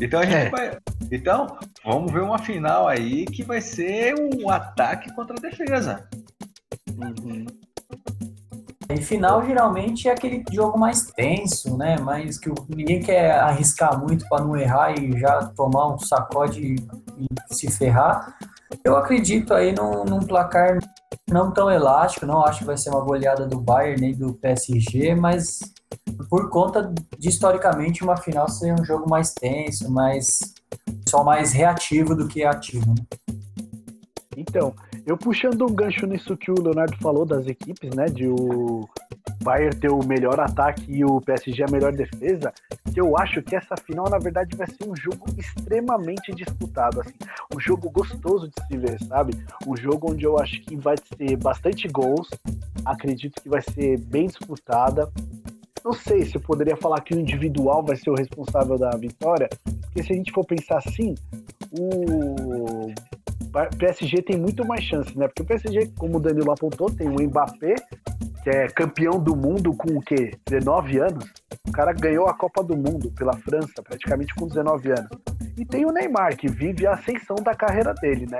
[0.00, 0.50] Então a gente é.
[0.50, 0.78] vai.
[1.10, 6.08] Então, vamos ver uma final aí que vai ser um ataque contra a defesa.
[6.90, 7.46] Uhum.
[8.96, 11.98] Em final, geralmente, é aquele jogo mais tenso, né?
[12.00, 16.76] Mas que ninguém quer arriscar muito para não errar e já tomar um sacode
[17.18, 18.34] e se ferrar.
[18.82, 20.78] Eu acredito aí num, num, placar
[21.30, 25.14] não tão elástico, não acho que vai ser uma goleada do Bayern nem do PSG,
[25.14, 25.58] mas
[26.30, 30.54] por conta de historicamente uma final ser um jogo mais tenso, mais
[31.06, 32.88] só mais reativo do que ativo.
[32.88, 33.04] Né?
[34.38, 34.74] Então,
[35.06, 38.88] eu puxando um gancho nisso que o Leonardo falou das equipes, né, de o
[39.42, 42.52] Bayern ter o melhor ataque e o PSG a melhor defesa,
[42.96, 47.14] eu acho que essa final na verdade vai ser um jogo extremamente disputado, assim,
[47.54, 49.32] um jogo gostoso de se ver, sabe?
[49.64, 52.28] Um jogo onde eu acho que vai ter bastante gols,
[52.84, 55.08] acredito que vai ser bem disputada,
[55.84, 59.48] não sei se eu poderia falar que o individual vai ser o responsável da vitória,
[59.82, 61.14] porque se a gente for pensar assim,
[61.78, 62.92] o
[63.78, 65.28] PSG tem muito mais chance, né?
[65.28, 67.74] Porque o PSG, como o Danilo apontou, tem o Mbappé,
[68.42, 70.32] que é campeão do mundo com o quê?
[70.46, 71.24] 19 anos?
[71.66, 75.08] O cara ganhou a Copa do Mundo pela França, praticamente com 19 anos.
[75.58, 78.38] E tem o Neymar, que vive a ascensão da carreira dele, né?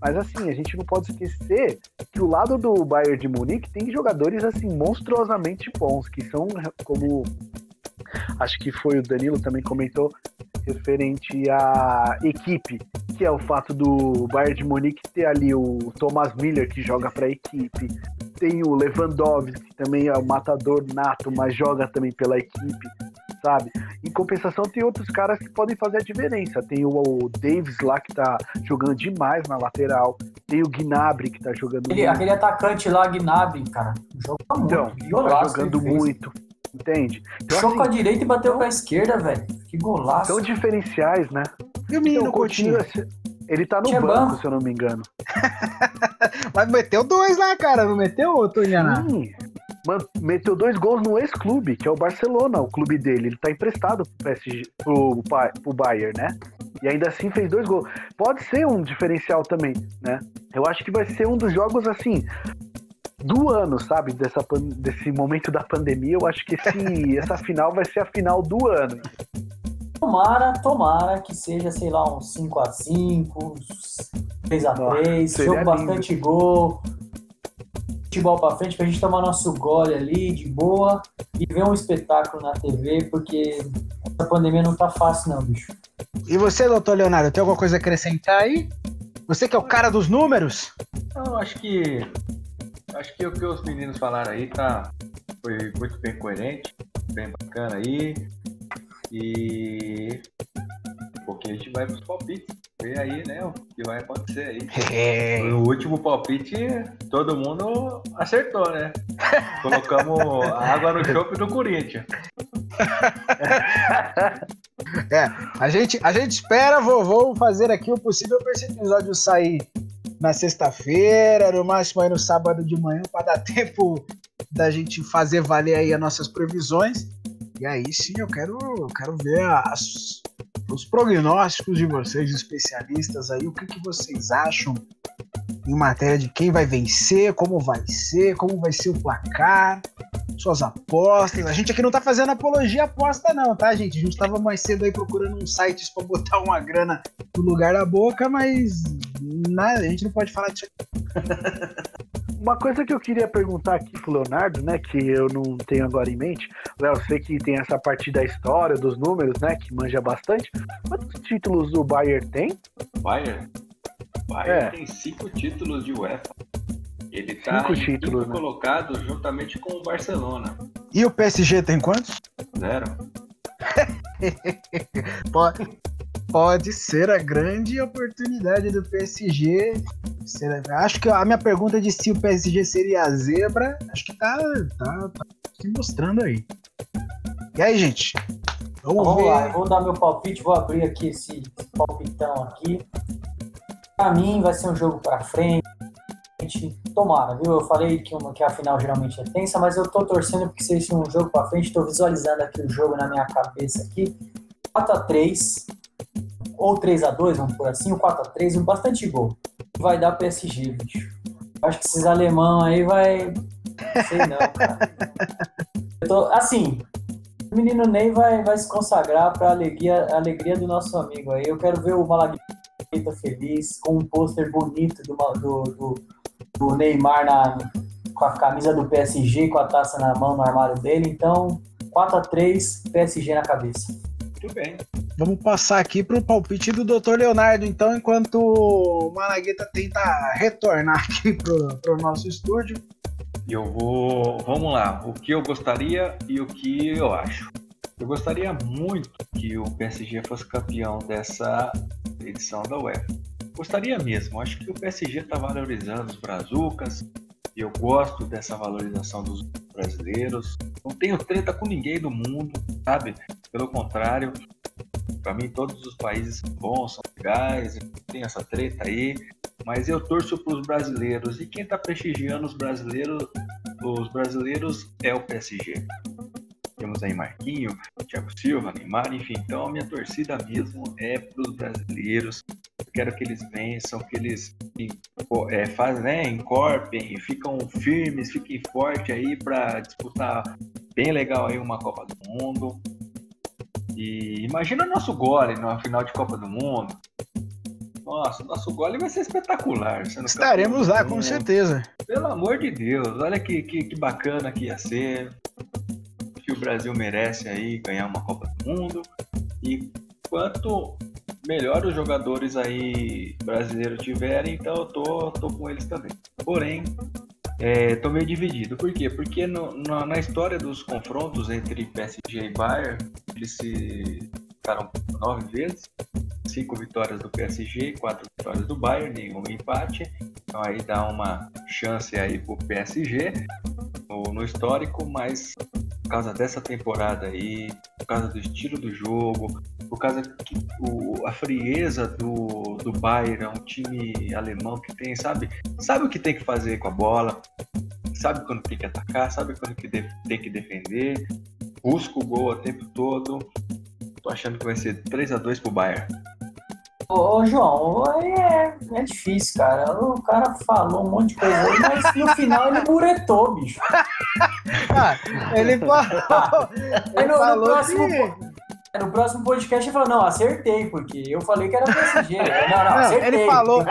[0.00, 1.78] Mas assim, a gente não pode esquecer
[2.12, 6.46] que o lado do Bayern de Munique tem jogadores assim monstruosamente bons, que são
[6.84, 7.22] como
[8.40, 10.10] acho que foi o Danilo também comentou
[10.66, 12.80] referente à equipe,
[13.16, 17.10] que é o fato do Bayern de Munique ter ali o Thomas Miller que joga
[17.10, 17.88] para a equipe,
[18.38, 22.88] tem o Lewandowski que também é o matador nato, mas joga também pela equipe
[23.44, 23.70] sabe?
[24.02, 26.62] Em compensação, tem outros caras que podem fazer a diferença.
[26.62, 30.16] Tem o, o Davis lá que tá jogando demais na lateral.
[30.46, 33.92] Tem o Gnabry que tá jogando Aquele, aquele atacante lá, Gnabry, cara,
[34.26, 35.28] joga então, muito.
[35.28, 36.32] tá jogando muito.
[36.74, 37.22] Entende?
[37.42, 39.46] Então, Chocou assim, a direita e bateu com a esquerda, velho.
[39.68, 40.32] Que golaço.
[40.32, 41.44] São diferenciais, né?
[41.88, 42.84] E o menino então, continua.
[43.48, 45.02] Ele tá no banco, banco, se eu não me engano.
[46.54, 47.84] Mas meteu dois lá, cara.
[47.84, 49.08] Não meteu, ou tô enganado?
[49.10, 49.30] Sim
[50.20, 53.28] meteu dois gols no ex-clube, que é o Barcelona, o clube dele.
[53.28, 55.22] Ele tá emprestado pro, PSG, pro,
[55.62, 56.28] pro Bayern, né?
[56.82, 57.88] E ainda assim fez dois gols.
[58.16, 60.18] Pode ser um diferencial também, né?
[60.54, 62.24] Eu acho que vai ser um dos jogos, assim,
[63.24, 64.12] do ano, sabe?
[64.12, 64.44] Dessa,
[64.76, 66.18] desse momento da pandemia.
[66.20, 69.00] Eu acho que esse, essa final vai ser a final do ano.
[69.98, 73.58] Tomara, tomara que seja, sei lá, um 5x5,
[74.46, 76.82] 3x3, jogo bastante gol,
[78.02, 81.00] futebol para frente para a gente tomar nosso gole ali de boa
[81.40, 83.58] e ver um espetáculo na TV, porque
[84.06, 85.72] essa pandemia não tá fácil não, bicho.
[86.28, 88.68] E você, doutor Leonardo, tem alguma coisa a acrescentar aí?
[89.26, 90.72] Você que é o cara dos números?
[91.14, 92.06] Não, acho que
[92.96, 94.90] acho que o que os meninos falaram aí tá
[95.44, 96.74] foi muito bem coerente,
[97.12, 98.14] bem bacana aí.
[99.12, 100.20] E
[101.20, 102.56] um pouquinho a gente vai pros palpites.
[102.82, 104.58] ver aí, né, o que vai acontecer aí.
[104.92, 105.42] É.
[105.42, 106.56] O último palpite,
[107.10, 108.92] todo mundo acertou, né?
[109.62, 112.04] Colocamos água no chope do Corinthians.
[115.10, 115.26] É,
[115.60, 119.58] a gente, a gente espera, vou, vou fazer aqui o possível para esse episódio sair
[120.24, 124.02] na sexta-feira, no máximo aí no sábado de manhã, para dar tempo
[124.50, 127.08] da gente fazer valer aí as nossas previsões.
[127.60, 128.56] E aí sim eu quero,
[128.96, 130.22] quero ver as,
[130.72, 134.74] os prognósticos de vocês, especialistas aí, o que, que vocês acham
[135.66, 139.80] em matéria de quem vai vencer, como vai ser, como vai ser o placar,
[140.38, 141.46] suas apostas.
[141.46, 143.98] A gente aqui não tá fazendo apologia aposta, não, tá, gente?
[143.98, 147.02] A gente tava mais cedo aí procurando uns sites para botar uma grana
[147.36, 148.82] no lugar da boca, mas
[149.48, 150.70] nada, a gente não pode falar disso
[152.40, 156.10] Uma coisa que eu queria perguntar aqui pro Leonardo, né, que eu não tenho agora
[156.10, 156.46] em mente,
[156.78, 160.50] Léo, sei que tem essa parte da história, dos números, né, que manja bastante.
[160.86, 162.58] Quantos títulos o Bayern tem?
[162.98, 163.48] Bayern?
[164.28, 164.70] Bayern é.
[164.70, 166.34] tem cinco títulos de UEFA.
[167.10, 168.32] Ele tá Cinco títulos, né?
[168.32, 170.56] colocado juntamente com o Barcelona.
[170.92, 172.20] E o PSG tem quantos?
[172.58, 172.84] Zero.
[175.32, 175.78] pode,
[176.28, 179.74] pode ser a grande oportunidade do PSG.
[180.70, 184.36] Acho que a minha pergunta de se o PSG seria a zebra, acho que tá,
[184.76, 185.26] tá, tá
[185.60, 186.44] se mostrando aí.
[187.56, 188.12] E aí, gente?
[188.82, 191.42] Vamos, Vamos lá, vou dar meu palpite, vou abrir aqui esse
[191.76, 192.80] palpitão aqui.
[193.96, 195.62] Para mim vai ser um jogo para frente.
[196.94, 197.52] Tomara, viu?
[197.52, 200.64] Eu falei que, uma, que a final geralmente é tensa, mas eu tô torcendo porque
[200.64, 201.72] seja um jogo para frente.
[201.72, 204.16] Tô visualizando aqui o jogo na minha cabeça aqui.
[204.76, 205.66] 4x3
[206.58, 209.36] ou 3x2, vamos por assim, o 4x3, um bastante gol.
[209.78, 211.14] Vai dar PSG, bicho.
[211.62, 213.32] Acho que esses alemão aí vai.
[214.08, 214.78] Sei não, cara.
[216.06, 216.80] Tô, assim,
[217.50, 221.44] o menino Ney vai, vai se consagrar para alegria, alegria do nosso amigo aí.
[221.46, 222.63] Eu quero ver o Malagueta
[223.12, 225.94] feliz, com um pôster bonito do, do, do,
[226.58, 227.58] do, Neymar na,
[228.14, 231.08] com a camisa do PSG, com a taça na mão no armário dele.
[231.08, 233.92] Então, 4 a 3 PSG na cabeça.
[234.22, 234.76] Muito bem.
[235.16, 237.16] Vamos passar aqui para o palpite do Dr.
[237.18, 240.00] Leonardo, então, enquanto o Malagueta tenta
[240.34, 242.76] retornar aqui para o nosso estúdio.
[243.48, 244.38] Eu vou.
[244.38, 245.02] Vamos lá.
[245.04, 247.50] O que eu gostaria e o que eu acho.
[247.98, 251.72] Eu gostaria muito que o PSG fosse campeão dessa
[252.20, 253.06] edição da UEFA.
[253.56, 254.40] Gostaria mesmo.
[254.40, 257.04] Acho que o PSG está valorizando os brazucas.
[257.56, 259.42] E eu gosto dessa valorização dos
[259.72, 260.56] brasileiros.
[260.84, 262.52] Não tenho treta com ninguém do mundo,
[262.84, 263.14] sabe?
[263.52, 264.32] Pelo contrário,
[265.22, 267.78] para mim todos os países são bons, são legais,
[268.08, 269.14] tem essa treta aí
[269.64, 273.26] mas eu torço para os brasileiros e quem está prestigiando os brasileiros,
[273.82, 275.86] os brasileiros é o PSG.
[276.84, 277.74] Temos aí Marquinho,
[278.06, 279.32] Thiago Silva, Neymar, enfim.
[279.38, 282.44] Então a minha torcida mesmo é para os brasileiros.
[282.78, 284.54] Eu quero que eles vençam, que eles
[285.48, 290.42] é, fazem, né, encorpem, ficam firmes, fiquem fortes aí para disputar
[290.94, 292.78] bem legal aí uma Copa do Mundo.
[293.96, 296.94] E imagina nosso gole na final de Copa do Mundo.
[298.04, 300.02] Nossa, nosso gole vai ser espetacular.
[300.02, 301.82] Estaremos lá, com certeza.
[302.06, 305.34] Pelo amor de Deus, olha que, que, que bacana que ia ser.
[306.64, 309.02] Brasil merece aí ganhar uma Copa do Mundo.
[309.62, 309.90] E
[310.28, 310.96] quanto
[311.46, 316.10] melhor os jogadores aí brasileiros tiverem, então eu tô, tô com eles também.
[316.42, 316.82] Porém,
[317.60, 318.76] é, tô meio dividido.
[318.76, 319.10] Por quê?
[319.10, 322.98] Porque no, na, na, história dos confrontos entre PSG e Bayern,
[323.36, 324.90] eles se ficaram
[325.20, 325.84] nove vezes
[326.54, 330.04] cinco vitórias do PSG, quatro vitórias do Bayern, nenhum empate.
[330.44, 333.32] Então aí dá uma chance aí pro PSG
[334.08, 335.54] no, no histórico, mas
[336.04, 341.26] por causa dessa temporada aí, por causa do estilo do jogo, por causa que o,
[341.26, 345.48] a frieza do, do Bayern, um time alemão que tem, sabe,
[345.80, 347.40] sabe o que tem que fazer com a bola,
[348.14, 351.26] sabe quando tem que atacar, sabe quando que tem que defender,
[351.82, 353.38] busca o gol o tempo todo.
[354.22, 356.06] Tô achando que vai ser 3 a 2 pro Bayern.
[357.14, 359.92] Ô, João, é, é difícil, cara.
[359.92, 363.80] O cara falou um monte de coisa aí, mas no final ele muretou, bicho.
[364.90, 365.16] ah,
[365.54, 366.68] ele falou.
[367.16, 368.98] ele no, falou no, próximo, que...
[368.98, 372.36] no próximo podcast ele falou: não, acertei, porque eu falei que era PSG.
[372.36, 373.28] Não, não, não acertei.
[373.28, 373.84] Ele falou.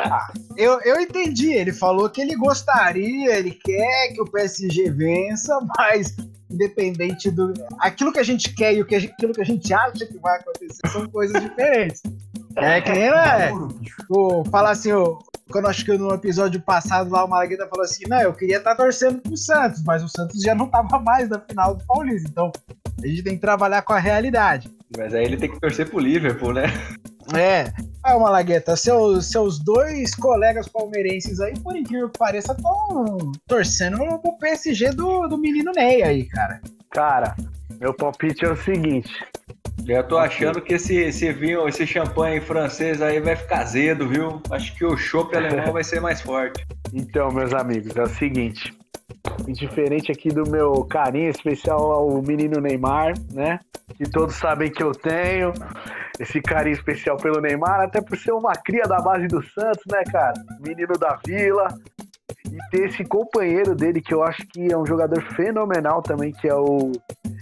[0.57, 6.13] eu, eu entendi, ele falou que ele gostaria, ele quer que o PSG vença, mas
[6.51, 7.53] independente do.
[7.79, 11.07] Aquilo que a gente quer e aquilo que a gente acha que vai acontecer são
[11.07, 12.01] coisas diferentes.
[12.55, 13.51] É que nem né?
[14.09, 15.19] o, falar assim, o,
[15.51, 18.75] quando acho que no episódio passado lá o Malagueta falou assim: não, eu queria estar
[18.75, 22.29] tá torcendo pro Santos, mas o Santos já não tava mais na final do Paulista.
[22.29, 22.51] Então
[23.01, 24.71] a gente tem que trabalhar com a realidade.
[24.97, 26.65] Mas aí ele tem que torcer pro Liverpool, né?
[27.35, 27.71] É.
[28.03, 34.37] Ah, Malagueta, seus, seus dois colegas palmeirenses aí, por incrível que pareça, estão torcendo pro
[34.37, 36.61] PSG do, do menino Ney aí, cara.
[36.91, 37.35] Cara,
[37.79, 39.11] meu palpite é o seguinte.
[39.85, 44.41] Já tô achando que esse, esse vinho, esse champanhe francês aí vai ficar azedo, viu?
[44.49, 46.65] Acho que o chopp alemão vai ser mais forte.
[46.93, 48.73] Então, meus amigos, é o seguinte.
[49.47, 53.59] Diferente aqui do meu carinho especial ao menino Neymar, né?
[53.95, 55.53] Que todos sabem que eu tenho
[56.19, 60.03] esse carinho especial pelo Neymar, até por ser uma cria da base do Santos, né,
[60.11, 60.33] cara?
[60.61, 61.67] Menino da Vila.
[62.53, 66.47] E ter esse companheiro dele, que eu acho que é um jogador fenomenal também, que
[66.47, 66.91] é o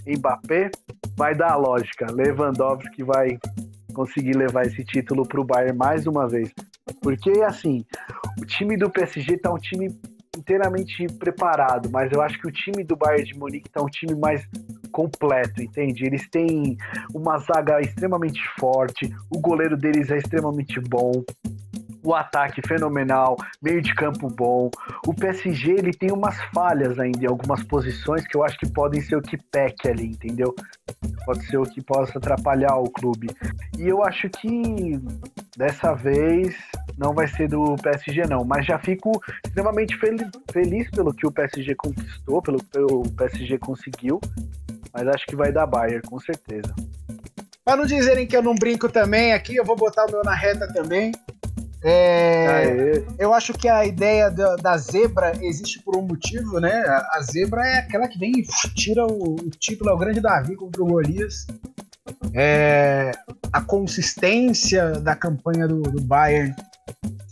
[0.06, 0.70] Mbappé,
[1.14, 2.06] vai dar a lógica.
[2.10, 3.38] Lewandowski vai
[3.92, 6.50] conseguir levar esse título pro Bayern mais uma vez.
[7.02, 7.84] Porque, assim,
[8.40, 9.94] o time do PSG tá um time
[10.34, 14.14] inteiramente preparado, mas eu acho que o time do Bayern de Munique tá um time
[14.14, 14.48] mais
[14.90, 16.06] completo, entende?
[16.06, 16.78] Eles têm
[17.14, 21.12] uma zaga extremamente forte, o goleiro deles é extremamente bom,
[22.02, 24.70] o ataque fenomenal, meio de campo bom.
[25.06, 29.00] O PSG ele tem umas falhas ainda em algumas posições que eu acho que podem
[29.00, 30.54] ser o que peque ali, entendeu?
[31.24, 33.28] Pode ser o que possa atrapalhar o clube.
[33.78, 35.00] E eu acho que
[35.56, 36.56] dessa vez
[36.98, 39.12] não vai ser do PSG não, mas já fico
[39.44, 40.16] extremamente fel
[40.52, 44.20] feliz pelo que o PSG conquistou, pelo que o PSG conseguiu.
[44.92, 46.74] Mas acho que vai dar Bayern, com certeza.
[47.64, 50.34] Para não dizerem que eu não brinco também aqui, eu vou botar o meu na
[50.34, 51.12] reta também.
[51.84, 56.72] É, eu acho que a ideia da, da, zebra existe por um motivo, né?
[56.86, 58.42] A, a, zebra é aquela que vem e
[58.74, 61.46] tira o, o título ao grande Davi contra o Golias.
[62.34, 63.10] É,
[63.52, 66.54] a consistência da campanha do, do Bayern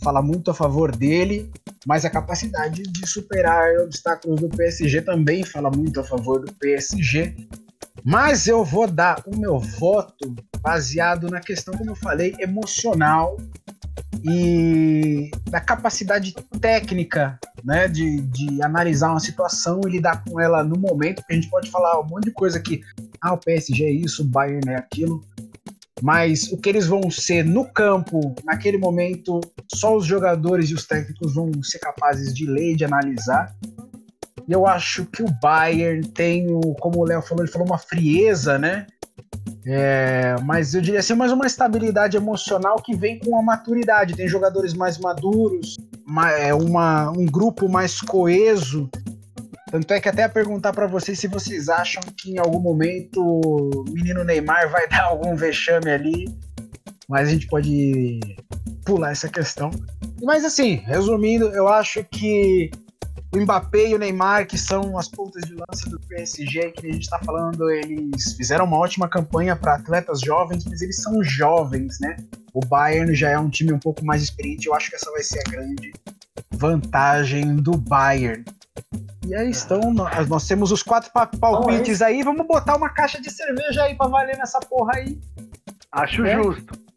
[0.03, 1.49] fala muito a favor dele,
[1.85, 7.35] mas a capacidade de superar obstáculos do PSG também fala muito a favor do PSG.
[8.03, 13.37] Mas eu vou dar o meu voto baseado na questão, como eu falei, emocional
[14.23, 20.77] e da capacidade técnica né, de, de analisar uma situação e lidar com ela no
[20.77, 22.81] momento, porque a gente pode falar um monte de coisa aqui.
[23.21, 25.23] Ah, o PSG é isso, o Bayern é aquilo.
[26.01, 29.39] Mas o que eles vão ser no campo, naquele momento,
[29.73, 33.55] só os jogadores e os técnicos vão ser capazes de ler, de analisar.
[34.47, 36.47] E eu acho que o Bayern tem,
[36.79, 38.87] como o Léo falou, ele falou uma frieza, né?
[39.65, 44.15] É, mas eu diria assim, mais uma estabilidade emocional que vem com a maturidade.
[44.15, 45.77] Tem jogadores mais maduros,
[46.37, 48.89] é uma, um grupo mais coeso.
[49.69, 53.85] Tanto é que até perguntar para vocês se vocês acham que em algum momento o
[53.89, 56.25] menino Neymar vai dar algum vexame ali.
[57.07, 58.19] Mas a gente pode
[58.85, 59.69] pular essa questão.
[60.21, 62.71] Mas assim, resumindo, eu acho que
[63.33, 66.91] o Mbappé e o Neymar, que são as pontas de lança do PSG, que a
[66.91, 71.97] gente está falando, eles fizeram uma ótima campanha para atletas jovens, mas eles são jovens,
[72.01, 72.17] né?
[72.53, 75.23] O Bayern já é um time um pouco mais experiente, eu acho que essa vai
[75.23, 75.93] ser a grande
[76.51, 78.43] vantagem do Bayern.
[79.25, 81.09] E aí estão, nós, nós temos os quatro
[81.39, 85.17] palpites aí, vamos botar uma caixa de cerveja aí para valer nessa porra aí.
[85.89, 86.35] Acho é?
[86.35, 86.90] justo.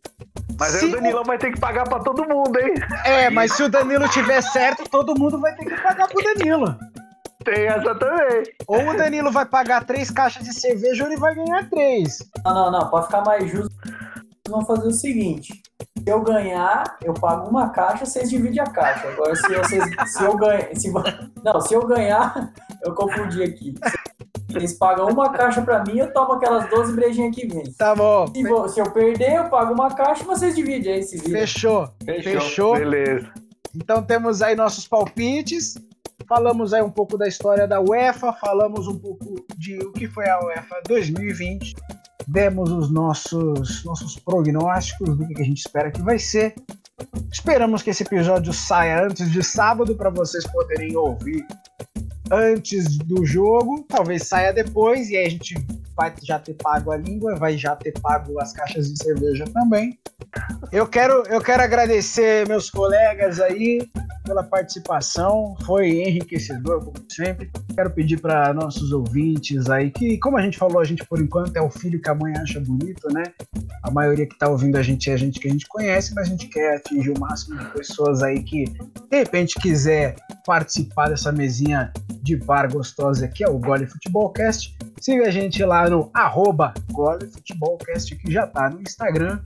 [0.59, 1.25] Mas se aí o Danilo o...
[1.25, 2.75] vai ter que pagar pra todo mundo, hein?
[3.05, 6.77] É, mas se o Danilo tiver certo, todo mundo vai ter que pagar pro Danilo.
[7.45, 8.43] Tem essa também.
[8.67, 12.19] Ou o Danilo vai pagar três caixas de cerveja ou ele vai ganhar três.
[12.45, 12.89] Não, não, não.
[12.89, 13.75] Pode ficar mais justo.
[14.49, 15.63] Vamos fazer o seguinte.
[15.99, 19.09] Se eu ganhar, eu pago uma caixa, vocês dividem a caixa.
[19.09, 20.75] Agora, se, vocês, se eu ganhar.
[20.75, 20.93] Se,
[21.45, 23.75] não, se eu ganhar, eu confundi aqui.
[24.55, 27.65] Eles pagam uma caixa pra mim, eu tomo aquelas 12 brejinhas que vem.
[27.73, 28.27] Tá bom.
[28.27, 31.89] Se, vou, se, eu perder, eu pago uma caixa e vocês dividem aí, se Fechou.
[32.05, 32.33] Fechou.
[32.33, 32.75] Fechou.
[32.75, 33.33] Beleza.
[33.75, 35.75] Então temos aí nossos palpites.
[36.29, 40.27] Falamos aí um pouco da história da UEFA, falamos um pouco de o que foi
[40.29, 41.75] a UEFA 2020,
[42.27, 46.55] demos os nossos, nossos prognósticos do que a gente espera que vai ser.
[47.31, 51.45] Esperamos que esse episódio saia antes de sábado para vocês poderem ouvir
[52.31, 55.55] antes do jogo, talvez saia depois, e aí a gente
[55.97, 59.99] vai já ter pago a língua, vai já ter pago as caixas de cerveja também.
[60.73, 63.89] Eu quero, eu quero agradecer meus colegas aí
[64.25, 67.51] pela participação, foi enriquecedor, como sempre.
[67.75, 71.57] Quero pedir para nossos ouvintes aí que, como a gente falou, a gente por enquanto
[71.57, 73.23] é o filho que a mãe acha bonito, né?
[73.83, 76.27] A maioria que está ouvindo a gente é a gente que a gente conhece, mas
[76.27, 81.31] a gente quer atingir o máximo de pessoas aí que de repente quiser participar dessa
[81.31, 81.93] mesinha
[82.25, 84.75] de bar gostosa que é o Gole Futebolcast.
[84.99, 86.73] Siga a gente lá no arroba
[87.31, 89.39] Futebolcast, que já tá no Instagram.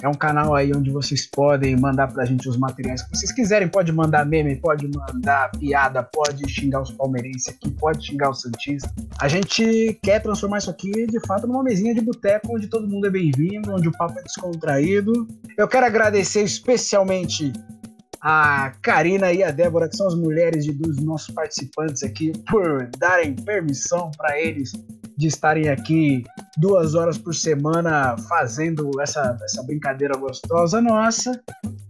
[0.00, 3.68] É um canal aí onde vocês podem mandar pra gente os materiais que vocês quiserem.
[3.68, 8.92] Pode mandar meme, pode mandar piada, pode xingar os palmeirenses aqui, pode xingar o Santista.
[9.20, 13.06] A gente quer transformar isso aqui de fato numa mesinha de boteco onde todo mundo
[13.06, 15.28] é bem-vindo, onde o papo é descontraído.
[15.56, 17.52] Eu quero agradecer especialmente
[18.22, 22.88] a Karina e a Débora, que são as mulheres de, dos nossos participantes aqui, por
[22.98, 24.72] darem permissão para eles
[25.16, 26.24] de estarem aqui
[26.56, 31.40] duas horas por semana fazendo essa, essa brincadeira gostosa nossa.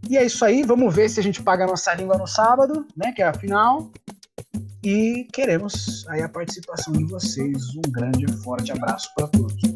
[0.08, 2.86] E é isso aí, vamos ver se a gente paga a nossa língua no sábado,
[2.96, 3.12] né?
[3.12, 3.90] Que é a final.
[4.84, 7.76] E queremos aí a participação de vocês.
[7.76, 9.71] Um grande e forte abraço para todos.